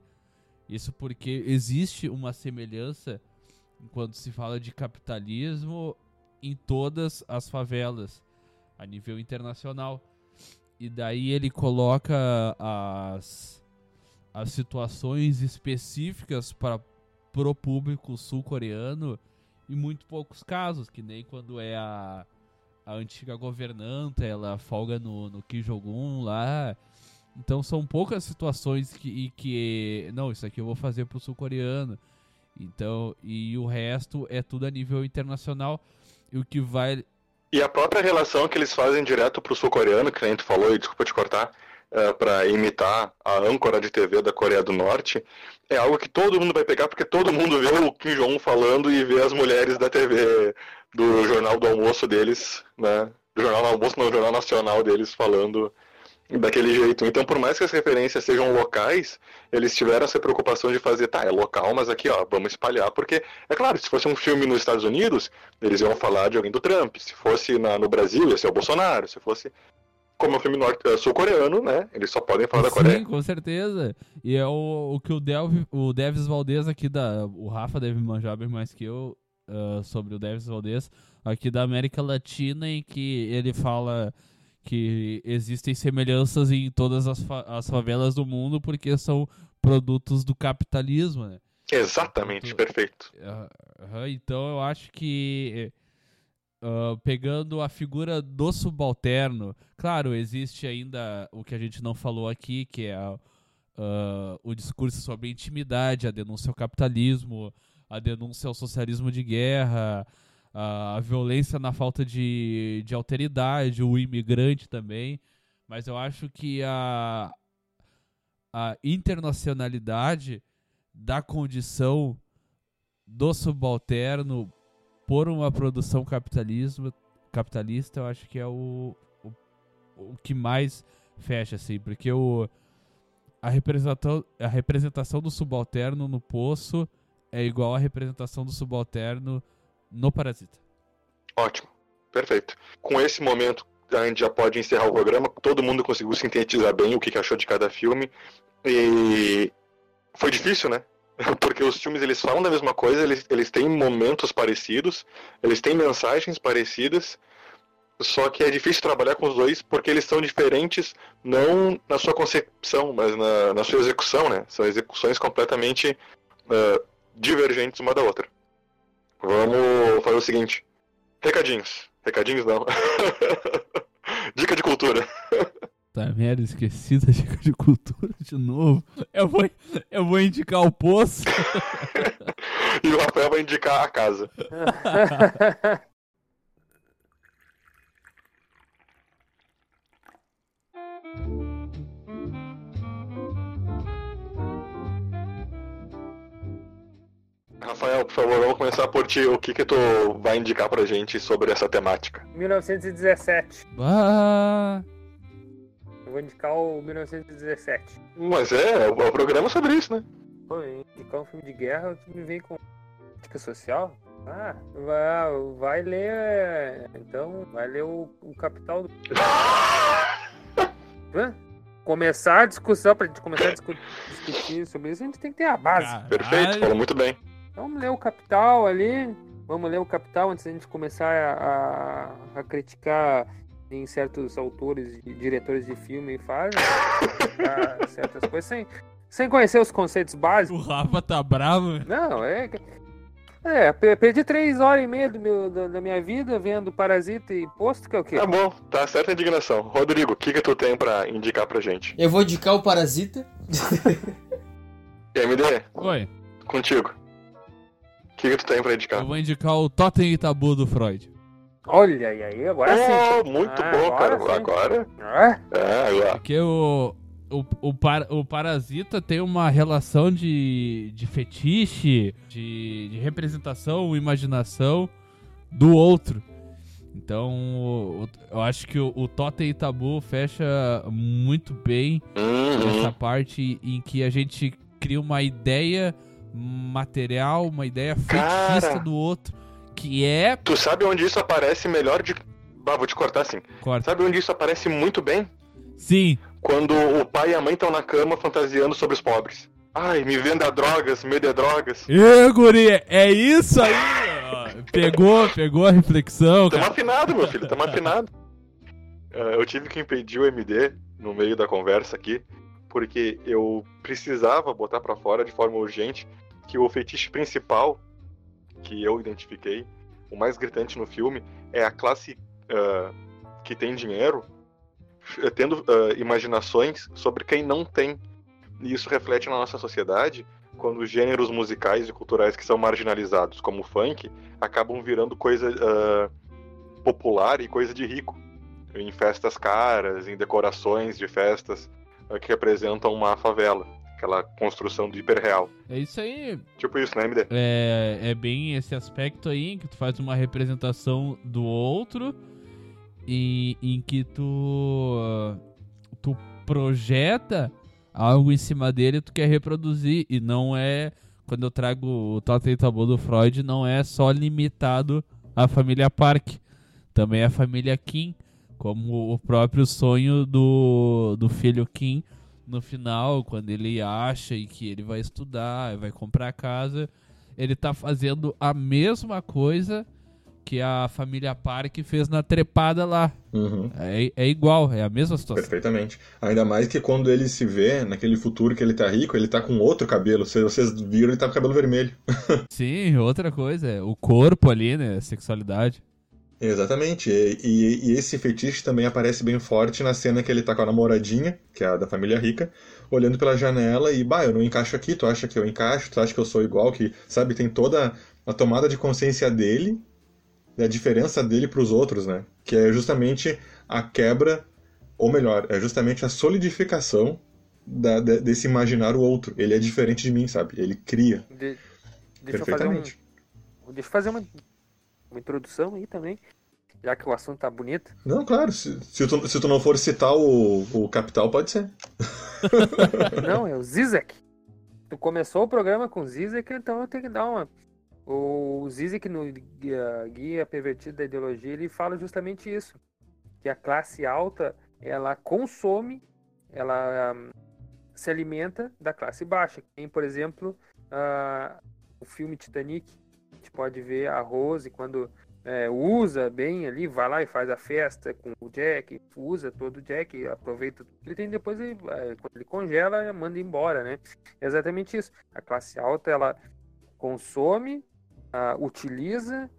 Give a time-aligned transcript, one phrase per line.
[0.67, 3.21] Isso porque existe uma semelhança
[3.91, 5.95] quando se fala de capitalismo
[6.41, 8.23] em todas as favelas
[8.77, 10.01] a nível internacional.
[10.79, 12.15] E daí ele coloca
[12.59, 13.63] as,
[14.33, 16.79] as situações específicas para
[17.31, 19.19] pro público sul-coreano
[19.69, 22.25] em muito poucos casos, que nem quando é a,
[22.85, 26.77] a antiga governanta, ela folga no, no Kim Jong-un lá.
[27.37, 30.09] Então são poucas situações que, que.
[30.13, 31.97] Não, isso aqui eu vou fazer pro sul-coreano.
[32.57, 35.79] Então, e o resto é tudo a nível internacional.
[36.31, 37.03] E o que vai
[37.55, 40.77] e a própria relação que eles fazem direto pro sul-coreano, que a gente falou, e
[40.77, 41.51] desculpa te cortar,
[41.89, 45.23] é, para imitar a âncora de TV da Coreia do Norte,
[45.69, 48.91] é algo que todo mundo vai pegar, porque todo mundo vê o Kim Jong-un falando
[48.91, 50.53] e vê as mulheres da TV,
[50.93, 53.09] do jornal do almoço deles, né?
[53.33, 55.73] Do jornal do almoço, não, do jornal nacional deles falando
[56.29, 57.05] daquele jeito.
[57.05, 59.19] Então, por mais que as referências sejam locais,
[59.51, 63.23] eles tiveram essa preocupação de fazer, tá, é local, mas aqui, ó, vamos espalhar, porque,
[63.47, 65.29] é claro, se fosse um filme nos Estados Unidos,
[65.61, 68.53] eles iam falar de alguém do Trump, se fosse na, no Brasil, ia ser o
[68.53, 69.51] Bolsonaro, se fosse
[70.17, 72.99] como é um filme uh, sul-coreano, né, eles só podem falar Sim, da Coreia.
[72.99, 73.95] Sim, com certeza.
[74.23, 77.25] E é o, o que o, Del, o Devis Valdez aqui da...
[77.25, 79.17] O Rafa deve manjar bem mais que eu
[79.49, 80.89] uh, sobre o Devis Valdez,
[81.23, 84.13] aqui da América Latina, em que ele fala
[84.65, 89.29] que existem semelhanças em todas as, fa as favelas do mundo porque são
[89.61, 91.39] produtos do capitalismo, né?
[91.71, 93.11] Exatamente, então, perfeito.
[93.15, 95.71] Uh, então eu acho que
[96.61, 102.27] uh, pegando a figura do subalterno, claro, existe ainda o que a gente não falou
[102.27, 103.19] aqui, que é uh,
[104.43, 107.53] o discurso sobre a intimidade, a denúncia ao capitalismo,
[107.89, 110.05] a denúncia ao socialismo de guerra,
[110.57, 115.19] a violência na falta de, de alteridade, o imigrante também.
[115.67, 117.29] Mas eu acho que a,
[118.53, 120.41] a internacionalidade
[120.93, 122.17] da condição
[123.05, 124.49] do subalterno
[125.05, 126.93] por uma produção capitalismo,
[127.33, 129.33] capitalista, eu acho que é o, o,
[129.97, 130.85] o que mais
[131.17, 132.49] fecha, assim, porque o,
[133.41, 136.87] a, representação, a representação do subalterno no poço
[137.29, 139.43] é igual à representação do subalterno
[139.95, 140.57] no Parasita.
[141.35, 141.67] Ótimo,
[142.11, 142.55] perfeito.
[142.81, 145.29] Com esse momento a gente já pode encerrar o programa.
[145.41, 148.11] Todo mundo conseguiu sintetizar bem o que achou de cada filme.
[148.63, 149.51] E
[150.15, 150.83] foi difícil, né?
[151.39, 155.05] Porque os filmes eles falam da mesma coisa, eles, eles têm momentos parecidos,
[155.41, 157.17] eles têm mensagens parecidas,
[158.01, 160.93] só que é difícil trabalhar com os dois porque eles são diferentes
[161.23, 164.45] não na sua concepção, mas na, na sua execução, né?
[164.49, 165.97] São execuções completamente
[166.47, 166.85] uh,
[167.15, 168.27] divergentes uma da outra.
[169.21, 170.65] Vamos fazer o seguinte.
[171.21, 171.89] Recadinhos.
[172.03, 172.65] Recadinhos não.
[174.35, 175.07] dica de cultura.
[175.93, 178.83] Tá merda, esqueci da dica de cultura de novo.
[179.13, 179.49] Eu vou,
[179.89, 181.23] eu vou indicar o poço.
[182.83, 184.29] e o Rafael vai indicar a casa.
[197.75, 199.25] Rafael, por favor, vamos começar por ti.
[199.25, 199.75] O que que tu
[200.21, 202.25] vai indicar pra gente sobre essa temática?
[202.33, 203.67] 1917.
[203.77, 204.81] Ah.
[206.05, 208.01] Eu vou indicar o 1917.
[208.15, 210.01] Mas é, é o programa sobre isso, né?
[210.47, 212.57] Pô, indicar um filme de guerra que me vem com
[213.15, 213.93] crítica social.
[214.25, 216.89] Ah, vai, vai ler.
[216.95, 218.89] Então, vai ler o, o Capital do.
[221.83, 225.45] começar a discussão, pra gente começar a discutir sobre isso, a gente tem que ter
[225.45, 225.85] a base.
[225.85, 226.09] Caralho.
[226.09, 227.15] Perfeito, falou muito bem.
[227.55, 229.15] Vamos ler o Capital ali.
[229.47, 233.27] Vamos ler o Capital antes da gente começar a, a, a criticar
[233.69, 236.59] em certos autores e diretores de filme e fazem
[237.87, 238.67] certas coisas sem,
[239.09, 240.65] sem conhecer os conceitos básicos.
[240.65, 241.79] O Rafa tá bravo.
[241.85, 242.49] Não, é.
[243.43, 247.47] É, perdi três horas e meia do meu, da, da, minha vida vendo Parasita e
[247.55, 248.15] Posto, que é o quê?
[248.15, 249.61] Tá bom, tá certa a indignação.
[249.61, 251.93] Rodrigo, o que que tu tem pra indicar pra gente?
[251.95, 253.27] Eu vou indicar o Parasita.
[255.15, 255.61] e MD?
[255.75, 256.09] Oi.
[256.47, 257.04] Contigo.
[258.25, 259.01] O que, que tu tem pra indicar?
[259.01, 261.11] Eu vou indicar o Totem e Tabu do Freud.
[261.67, 263.31] Olha, e aí, agora oh, sim.
[263.31, 264.19] Muito ah, bom, agora cara.
[264.19, 264.31] Sim.
[264.31, 264.87] Agora.
[264.99, 265.59] É?
[265.59, 266.11] É, agora.
[266.13, 266.95] Porque o,
[267.29, 274.89] o, o, par, o Parasita tem uma relação de, de fetiche, de, de representação, imaginação
[275.51, 276.21] do outro.
[276.95, 280.45] Então, eu acho que o, o Totem e Tabu fecha
[280.89, 282.79] muito bem Uhum.
[282.79, 285.93] essa parte em que a gente cria uma ideia
[286.35, 288.51] material, uma ideia Cara.
[288.61, 289.33] feitista do outro,
[289.75, 290.35] que é.
[290.35, 292.13] Tu sabe onde isso aparece melhor de.
[292.63, 293.41] Bah, vou te cortar assim.
[293.61, 293.85] Corta.
[293.85, 295.29] Sabe onde isso aparece muito bem?
[295.77, 299.49] Sim, Quando o pai e a mãe estão na cama fantasiando sobre os pobres.
[299.73, 301.85] Ai, me venda drogas, me dê drogas.
[301.89, 303.73] Ê, guri, é isso aí!
[304.71, 306.71] Pegou, pegou a reflexão, Tamo cara.
[306.71, 308.07] afinado, meu filho, tamo afinado.
[309.11, 312.21] Eh, eu tive que impedir o MD no meio da conversa aqui,
[312.69, 316.07] porque eu precisava botar pra fora de forma urgente
[316.47, 317.79] que o fetiche principal
[318.63, 319.65] que eu identifiquei,
[320.11, 322.17] o mais gritante no filme, é a classe
[322.49, 322.91] ah,
[323.43, 324.23] que tem dinheiro
[325.19, 327.99] eh, tendo ah, imaginações sobre quem não tem.
[328.61, 330.25] E isso reflete na nossa sociedade
[330.57, 335.53] quando os gêneros musicais e culturais que são marginalizados, como o funk, acabam virando coisa
[335.61, 336.09] ah,
[336.83, 338.15] popular e coisa de rico.
[338.73, 341.69] Em festas caras, em decorações de festas
[342.09, 345.49] ah, que representam uma favela, aquela construção do hiperreal.
[345.69, 346.37] É isso aí.
[346.57, 347.25] Tipo isso, né, MD?
[347.29, 352.13] É, é bem esse aspecto aí em que tu faz uma representação do outro
[353.07, 355.37] e em que tu,
[356.01, 356.15] tu
[356.45, 357.51] projeta
[357.93, 360.05] algo em cima dele e tu quer reproduzir.
[360.09, 360.91] E não é.
[361.25, 365.03] Quando eu trago o Totem e Tabu do Freud, não é só limitado
[365.35, 366.35] à família Park.
[366.93, 368.13] Também a família Kim,
[368.57, 372.03] como o próprio sonho do, do filho Kim
[372.47, 376.89] no final, quando ele acha e que ele vai estudar, vai comprar casa,
[377.37, 379.85] ele tá fazendo a mesma coisa
[380.45, 383.11] que a família Park fez na trepada lá.
[383.33, 383.71] Uhum.
[383.77, 385.41] É, é igual, é a mesma situação.
[385.41, 385.99] Perfeitamente.
[386.21, 389.41] Ainda mais que quando ele se vê naquele futuro que ele tá rico, ele tá
[389.41, 390.23] com outro cabelo.
[390.23, 391.91] Se vocês viram, ele tá com cabelo vermelho.
[392.51, 394.97] Sim, outra coisa, é o corpo ali, né?
[394.97, 395.81] A sexualidade.
[396.39, 397.09] Exatamente.
[397.09, 400.61] E, e- e esse fetiche também aparece bem forte na cena que ele tá com
[400.61, 402.51] a namoradinha, que é a da família rica,
[402.91, 405.99] olhando pela janela e, bah, eu não encaixo aqui, tu acha que eu encaixo, tu
[405.99, 407.93] acha que eu sou igual, que, sabe, tem toda
[408.25, 409.79] a tomada de consciência dele
[410.57, 412.25] e a diferença dele pros outros, né?
[412.43, 414.45] Que é justamente a quebra,
[414.97, 417.19] ou melhor, é justamente a solidificação
[417.65, 419.33] da- de- desse imaginar o outro.
[419.37, 420.61] Ele é diferente de mim, sabe?
[420.61, 421.25] Ele cria.
[421.29, 421.57] De-
[422.23, 422.99] deixa eu fazer um, Perfeitamente.
[423.73, 424.23] deixa eu fazer uma,
[425.09, 426.19] uma introdução aí também,
[426.83, 427.95] já que o assunto tá bonito.
[428.05, 431.69] Não, claro, se, se, tu, se tu não for citar o, o Capital, pode ser.
[433.25, 434.13] Não, é o Zizek.
[434.89, 437.49] Tu começou o programa com o Zizek, então eu tenho que dar uma.
[438.05, 442.79] O Zizek no Guia, Guia Pervertido da Ideologia, ele fala justamente isso.
[443.41, 446.03] Que a classe alta, ela consome,
[446.51, 447.31] ela hum,
[447.95, 449.63] se alimenta da classe baixa.
[449.75, 450.55] Tem, por exemplo,
[450.91, 451.59] ah,
[451.99, 452.93] o filme Titanic.
[453.55, 455.09] Pode ver a Rose quando
[455.43, 459.77] é, usa bem ali, vai lá e faz a festa com o Jack, usa todo
[459.77, 463.83] o Jack, aproveita tudo que ele tem, depois ele, é, quando ele congela, manda embora,
[463.83, 463.99] né?
[464.41, 465.11] É exatamente isso.
[465.33, 466.35] A classe alta, ela
[466.97, 467.85] consome,
[468.59, 469.49] utiliza,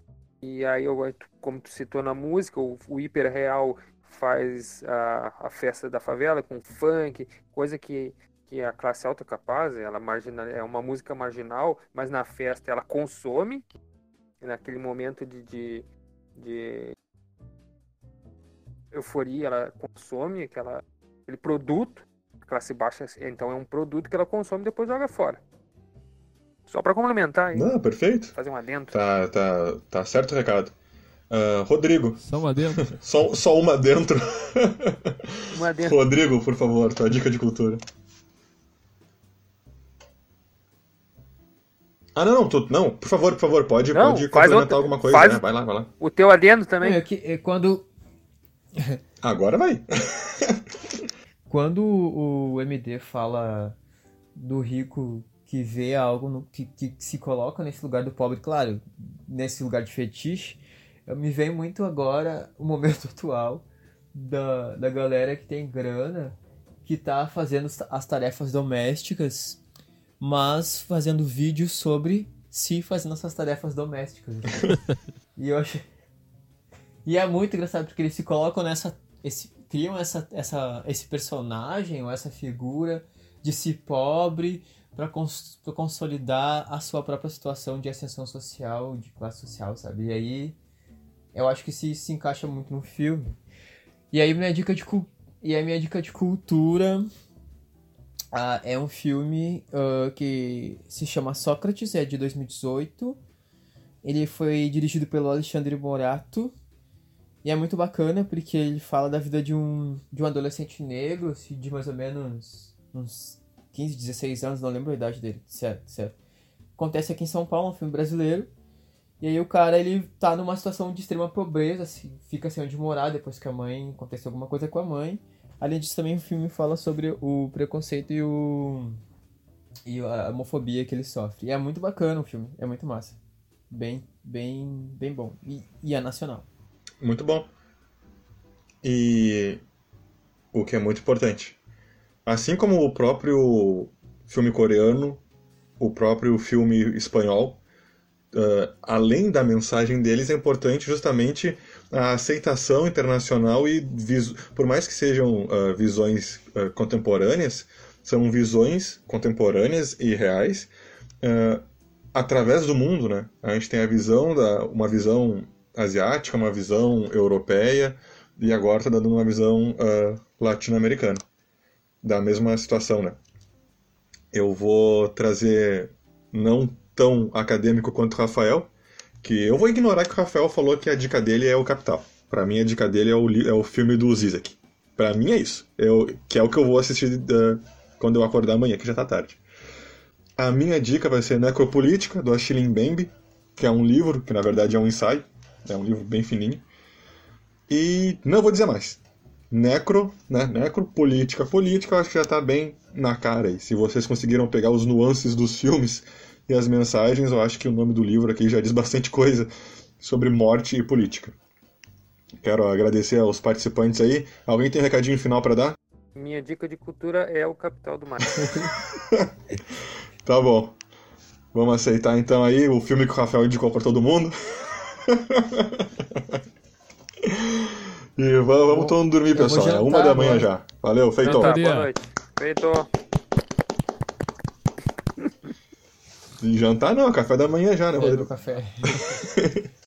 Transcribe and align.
e 0.42 0.64
aí, 0.64 0.84
eu, 0.84 0.98
como 1.40 1.60
tu 1.60 1.70
citou 1.70 2.02
na 2.02 2.14
música, 2.14 2.60
o, 2.60 2.78
o 2.88 3.00
hiperreal 3.00 3.78
faz 4.02 4.84
a, 4.84 5.32
a 5.46 5.50
festa 5.50 5.88
da 5.88 6.00
favela 6.00 6.42
com 6.42 6.60
funk, 6.60 7.26
coisa 7.52 7.78
que, 7.78 8.14
que 8.46 8.62
a 8.62 8.72
classe 8.72 9.06
alta 9.06 9.22
é 9.22 9.26
capaz, 9.26 9.76
ela 9.76 9.98
margina, 9.98 10.42
é 10.44 10.62
uma 10.62 10.80
música 10.80 11.14
marginal, 11.14 11.78
mas 11.92 12.10
na 12.10 12.24
festa 12.24 12.70
ela 12.70 12.82
consome, 12.82 13.64
naquele 14.40 14.78
momento 14.78 15.26
de, 15.26 15.42
de, 15.42 15.84
de 16.36 16.92
euforia, 18.92 19.46
ela 19.48 19.72
consome 19.78 20.44
aquela, 20.44 20.82
aquele 21.22 21.36
produto, 21.36 22.02
a 22.40 22.46
classe 22.46 22.72
baixa, 22.72 23.04
então 23.20 23.50
é 23.50 23.54
um 23.54 23.64
produto 23.64 24.08
que 24.08 24.14
ela 24.16 24.26
consome 24.26 24.62
e 24.62 24.66
depois 24.66 24.88
joga 24.88 25.08
fora. 25.08 25.40
Só 26.64 26.82
para 26.82 26.94
complementar 26.94 27.48
aí, 27.48 27.58
Não, 27.58 27.78
perfeito. 27.78 28.32
fazer 28.32 28.50
um 28.50 28.56
adendo. 28.56 28.90
Tá, 28.92 29.28
tá, 29.28 29.76
tá 29.90 30.04
certo 30.04 30.32
o 30.32 30.34
recado. 30.34 30.72
Ah, 31.30 31.64
Rodrigo, 31.66 32.16
Só 32.18 32.38
uma 32.38 32.54
dentro. 32.54 32.86
só, 33.00 33.34
só 33.34 33.58
uma 33.58 33.76
dentro. 33.76 34.16
Um 35.58 35.64
adendo. 35.64 35.94
Rodrigo, 35.94 36.44
por 36.44 36.54
favor, 36.54 36.92
tua 36.92 37.08
dica 37.10 37.30
de 37.30 37.38
cultura. 37.38 37.78
Ah, 42.16 42.24
não, 42.24 42.32
não, 42.34 42.48
tu, 42.48 42.66
não, 42.70 42.90
por 42.96 43.08
favor, 43.08 43.32
por 43.34 43.40
favor, 43.40 43.64
pode, 43.66 43.92
Não, 43.92 44.12
pode 44.14 44.28
faz 44.28 44.46
complementar 44.46 44.60
outra- 44.62 44.76
alguma 44.78 44.98
coisa, 44.98 45.18
faz- 45.18 45.32
né? 45.34 45.38
Vai 45.38 45.52
lá, 45.52 45.64
vai 45.64 45.74
lá. 45.74 45.86
O 46.00 46.08
teu 46.10 46.30
adendo 46.30 46.64
também. 46.64 46.94
É 46.94 47.00
que 47.02 47.16
é 47.22 47.36
quando, 47.36 47.86
Agora 49.22 49.58
vai. 49.58 49.84
quando 51.48 51.84
o 51.84 52.60
MD 52.62 52.98
fala 52.98 53.76
do 54.34 54.60
rico 54.60 55.22
que 55.44 55.62
vê 55.62 55.94
algo 55.94 56.28
no- 56.28 56.48
que, 56.50 56.64
que 56.66 56.94
se 56.98 57.18
coloca 57.18 57.62
nesse 57.62 57.82
lugar 57.82 58.02
do 58.02 58.10
pobre, 58.10 58.40
claro, 58.40 58.80
nesse 59.28 59.62
lugar 59.62 59.82
de 59.84 59.92
fetiche, 59.92 60.58
me 61.06 61.30
vem 61.30 61.50
muito 61.54 61.84
agora 61.84 62.50
o 62.58 62.64
momento 62.64 63.08
atual 63.12 63.64
da, 64.14 64.74
da 64.76 64.90
galera 64.90 65.36
que 65.36 65.44
tem 65.44 65.66
grana, 65.70 66.36
que 66.84 66.96
tá 66.96 67.26
fazendo 67.26 67.68
as 67.90 68.06
tarefas 68.06 68.50
domésticas, 68.52 69.62
mas 70.18 70.80
fazendo 70.80 71.24
vídeos 71.24 71.72
sobre 71.72 72.28
si 72.50 72.80
fazendo 72.80 73.12
essas 73.12 73.34
tarefas 73.34 73.74
domésticas. 73.74 74.34
e 75.36 75.48
eu 75.48 75.58
acho. 75.58 75.78
E 77.04 77.18
é 77.18 77.26
muito 77.26 77.54
engraçado 77.54 77.86
porque 77.86 78.00
eles 78.00 78.14
se 78.14 78.22
colocam 78.22 78.62
nessa. 78.62 78.98
Esse, 79.22 79.48
criam 79.68 79.98
essa, 79.98 80.26
essa, 80.30 80.82
esse 80.86 81.06
personagem 81.06 82.02
ou 82.02 82.10
essa 82.10 82.30
figura 82.30 83.04
de 83.42 83.52
si 83.52 83.74
pobre 83.74 84.64
para 84.94 85.08
cons 85.08 85.60
consolidar 85.74 86.66
a 86.72 86.80
sua 86.80 87.02
própria 87.02 87.28
situação 87.28 87.78
de 87.78 87.88
ascensão 87.88 88.26
social, 88.26 88.96
de 88.96 89.10
classe 89.10 89.40
social, 89.40 89.76
sabe? 89.76 90.06
E 90.06 90.12
aí 90.12 90.56
eu 91.34 91.46
acho 91.46 91.62
que 91.62 91.72
se, 91.72 91.94
se 91.94 92.12
encaixa 92.12 92.46
muito 92.46 92.72
no 92.72 92.80
filme. 92.80 93.36
E 94.10 94.20
aí 94.20 94.32
minha 94.32 94.52
dica 94.54 94.74
de 94.74 94.84
e 95.42 95.54
a 95.54 95.62
minha 95.62 95.78
dica 95.78 96.00
de 96.00 96.10
cultura 96.10 97.04
ah, 98.38 98.60
é 98.62 98.78
um 98.78 98.86
filme 98.86 99.64
ah, 99.72 100.10
que 100.14 100.78
se 100.86 101.06
chama 101.06 101.32
Sócrates, 101.32 101.94
é 101.94 102.04
de 102.04 102.18
2018. 102.18 103.16
Ele 104.04 104.26
foi 104.26 104.68
dirigido 104.68 105.06
pelo 105.06 105.30
Alexandre 105.30 105.74
Morato 105.74 106.52
E 107.42 107.50
é 107.50 107.56
muito 107.56 107.76
bacana 107.76 108.24
porque 108.24 108.56
ele 108.56 108.78
fala 108.78 109.08
da 109.08 109.18
vida 109.18 109.42
de 109.42 109.54
um, 109.54 109.98
de 110.12 110.22
um 110.22 110.26
adolescente 110.26 110.82
negro, 110.82 111.30
assim, 111.30 111.58
de 111.58 111.70
mais 111.70 111.88
ou 111.88 111.94
menos 111.94 112.76
uns 112.94 113.42
15, 113.72 113.96
16 113.96 114.44
anos, 114.44 114.60
não 114.60 114.68
lembro 114.68 114.90
a 114.90 114.94
idade 114.94 115.18
dele, 115.20 115.42
certo, 115.46 115.90
certo. 115.90 116.14
Acontece 116.74 117.12
aqui 117.12 117.24
em 117.24 117.26
São 117.26 117.46
Paulo, 117.46 117.70
um 117.70 117.74
filme 117.74 117.90
brasileiro. 117.90 118.46
E 119.20 119.26
aí 119.26 119.40
o 119.40 119.46
cara, 119.46 119.78
ele 119.78 120.02
tá 120.20 120.36
numa 120.36 120.56
situação 120.56 120.92
de 120.92 121.00
extrema 121.00 121.28
pobreza, 121.28 121.84
assim, 121.84 122.18
fica 122.28 122.50
sem 122.50 122.62
onde 122.62 122.76
morar 122.76 123.08
depois 123.08 123.38
que 123.38 123.48
a 123.48 123.52
mãe, 123.52 123.90
aconteceu 123.92 124.28
alguma 124.28 124.46
coisa 124.46 124.68
com 124.68 124.78
a 124.78 124.84
mãe. 124.84 125.18
Além 125.60 125.80
disso, 125.80 125.96
também 125.96 126.16
o 126.16 126.20
filme 126.20 126.48
fala 126.48 126.76
sobre 126.76 127.16
o 127.20 127.50
preconceito 127.52 128.12
e 128.12 128.22
o 128.22 128.90
e 129.84 130.00
a 130.00 130.30
homofobia 130.30 130.84
que 130.84 130.94
ele 130.94 131.04
sofre. 131.04 131.46
E 131.46 131.50
é 131.50 131.56
muito 131.58 131.80
bacana 131.80 132.20
o 132.20 132.24
filme, 132.24 132.48
é 132.58 132.66
muito 132.66 132.84
massa. 132.84 133.14
Bem, 133.70 134.04
bem, 134.22 134.90
bem 134.94 135.12
bom. 135.12 135.32
E, 135.44 135.62
e 135.82 135.94
é 135.94 136.00
nacional. 136.00 136.44
Muito 137.00 137.24
bom. 137.24 137.46
E 138.82 139.58
o 140.52 140.64
que 140.64 140.76
é 140.76 140.78
muito 140.78 141.00
importante. 141.00 141.58
Assim 142.24 142.56
como 142.56 142.84
o 142.84 142.92
próprio 142.92 143.88
filme 144.26 144.50
coreano, 144.50 145.18
o 145.78 145.90
próprio 145.90 146.38
filme 146.38 146.96
espanhol, 146.96 147.60
uh, 148.34 148.74
além 148.82 149.30
da 149.30 149.44
mensagem 149.44 150.02
deles, 150.02 150.30
é 150.30 150.34
importante 150.34 150.86
justamente 150.86 151.56
a 151.90 152.12
aceitação 152.12 152.86
internacional 152.86 153.68
e, 153.68 153.86
por 154.54 154.66
mais 154.66 154.86
que 154.86 154.92
sejam 154.92 155.44
uh, 155.44 155.74
visões 155.76 156.40
uh, 156.54 156.70
contemporâneas, 156.74 157.66
são 158.02 158.30
visões 158.30 159.00
contemporâneas 159.06 159.96
e 159.98 160.14
reais 160.14 160.68
através 162.14 162.66
do 162.66 162.74
mundo, 162.74 163.08
né? 163.08 163.28
A 163.42 163.54
gente 163.54 163.68
tem 163.68 163.80
a 163.80 163.86
visão 163.86 164.32
da 164.32 164.64
uma 164.64 164.86
visão 164.86 165.42
asiática, 165.76 166.36
uma 166.36 166.52
visão 166.52 167.06
europeia 167.06 167.96
e 168.38 168.52
agora 168.52 168.78
está 168.78 168.90
dando 168.90 169.12
uma 169.12 169.24
visão 169.24 169.74
latino-americana 170.40 171.18
da 172.00 172.20
mesma 172.20 172.56
situação, 172.56 173.02
né? 173.02 173.14
Eu 174.32 174.54
vou 174.54 175.08
trazer 175.08 175.90
não 176.32 176.68
tão 176.94 177.30
acadêmico 177.34 177.90
quanto 177.90 178.16
Rafael, 178.16 178.70
que 179.26 179.42
eu 179.42 179.58
vou 179.58 179.68
ignorar 179.68 180.04
que 180.04 180.12
o 180.12 180.14
Rafael 180.14 180.48
falou 180.48 180.78
que 180.78 180.88
a 180.88 180.94
dica 180.94 181.20
dele 181.20 181.48
é 181.48 181.56
o 181.56 181.64
Capital. 181.64 182.04
Para 182.30 182.46
mim 182.46 182.60
a 182.60 182.64
dica 182.64 182.88
dele 182.88 183.10
é 183.10 183.16
o, 183.16 183.28
é 183.48 183.52
o 183.52 183.64
filme 183.64 183.96
do 183.96 184.14
Zizek. 184.14 184.54
Para 184.96 185.14
mim 185.14 185.32
é 185.32 185.36
isso, 185.36 185.66
eu, 185.76 186.16
que 186.28 186.38
é 186.38 186.42
o 186.44 186.48
que 186.48 186.56
eu 186.56 186.64
vou 186.64 186.78
assistir 186.78 187.12
uh, 187.12 187.58
quando 187.98 188.20
eu 188.20 188.24
acordar 188.24 188.52
amanhã, 188.52 188.76
que 188.76 188.86
já 188.86 188.94
tá 188.94 189.04
tarde. 189.04 189.36
A 190.38 190.52
minha 190.52 190.80
dica 190.80 191.08
vai 191.08 191.22
ser 191.22 191.40
Necropolítica, 191.40 192.22
do 192.22 192.32
Achille 192.32 192.62
Mbembe, 192.68 193.10
que 193.56 193.66
é 193.66 193.70
um 193.70 193.84
livro, 193.84 194.20
que 194.20 194.32
na 194.32 194.40
verdade 194.40 194.76
é 194.76 194.78
um 194.78 194.86
ensaio, 194.86 195.24
é 195.68 195.76
um 195.76 195.82
livro 195.82 196.04
bem 196.04 196.22
fininho. 196.22 196.62
E 197.68 198.18
não 198.24 198.40
vou 198.40 198.52
dizer 198.52 198.66
mais. 198.66 199.00
Necro, 199.50 200.14
né? 200.30 200.46
Necro, 200.46 200.84
política, 200.84 201.42
eu 201.42 201.98
acho 201.98 202.10
que 202.10 202.14
já 202.14 202.22
está 202.22 202.40
bem 202.40 202.76
na 202.94 203.16
cara 203.16 203.48
aí. 203.48 203.58
Se 203.58 203.74
vocês 203.74 204.06
conseguiram 204.06 204.46
pegar 204.46 204.70
os 204.70 204.86
nuances 204.86 205.34
dos 205.34 205.58
filmes 205.58 206.04
e 206.48 206.54
as 206.54 206.68
mensagens, 206.68 207.32
eu 207.32 207.40
acho 207.40 207.58
que 207.58 207.68
o 207.68 207.72
nome 207.72 207.92
do 207.92 208.02
livro 208.02 208.30
aqui 208.30 208.48
já 208.48 208.60
diz 208.60 208.72
bastante 208.72 209.10
coisa 209.10 209.48
sobre 209.98 210.30
morte 210.30 210.76
e 210.76 210.82
política. 210.82 211.32
Quero 212.42 212.66
agradecer 212.66 213.18
aos 213.18 213.40
participantes 213.40 214.00
aí. 214.00 214.26
Alguém 214.46 214.70
tem 214.70 214.80
um 214.80 214.84
recadinho 214.84 215.18
final 215.18 215.42
para 215.42 215.54
dar? 215.54 215.74
Minha 216.14 216.40
dica 216.40 216.68
de 216.68 216.76
cultura 216.76 217.22
é 217.22 217.46
o 217.46 217.54
Capital 217.54 217.98
do 217.98 218.06
Mar. 218.06 218.20
tá 220.24 220.40
bom. 220.40 220.72
Vamos 221.52 221.74
aceitar 221.74 222.18
então 222.18 222.44
aí 222.44 222.68
o 222.68 222.80
filme 222.80 223.06
que 223.06 223.12
o 223.12 223.16
Rafael 223.16 223.44
indicou 223.44 223.70
para 223.70 223.82
todo 223.82 224.02
mundo. 224.02 224.32
E 228.18 228.40
vamos, 228.40 228.66
vamos 228.66 228.86
todo 228.86 229.04
mundo 229.04 229.12
dormir, 229.12 229.36
pessoal. 229.36 229.68
É 229.68 229.78
uma 229.78 230.02
da 230.02 230.14
manhã 230.14 230.38
já. 230.38 230.62
Valeu, 230.82 231.12
feito. 231.12 231.32
Jantar, 231.32 231.52
boa 231.52 231.74
noite. 231.74 232.00
Feito. 232.38 232.88
Jantar 236.42 236.94
não, 236.94 237.10
café 237.12 237.36
da 237.36 237.48
manhã 237.48 237.76
já, 237.76 237.90
né, 237.90 237.98
Rodrigo? 237.98 238.24
É, 238.24 238.26
café. 238.26 238.64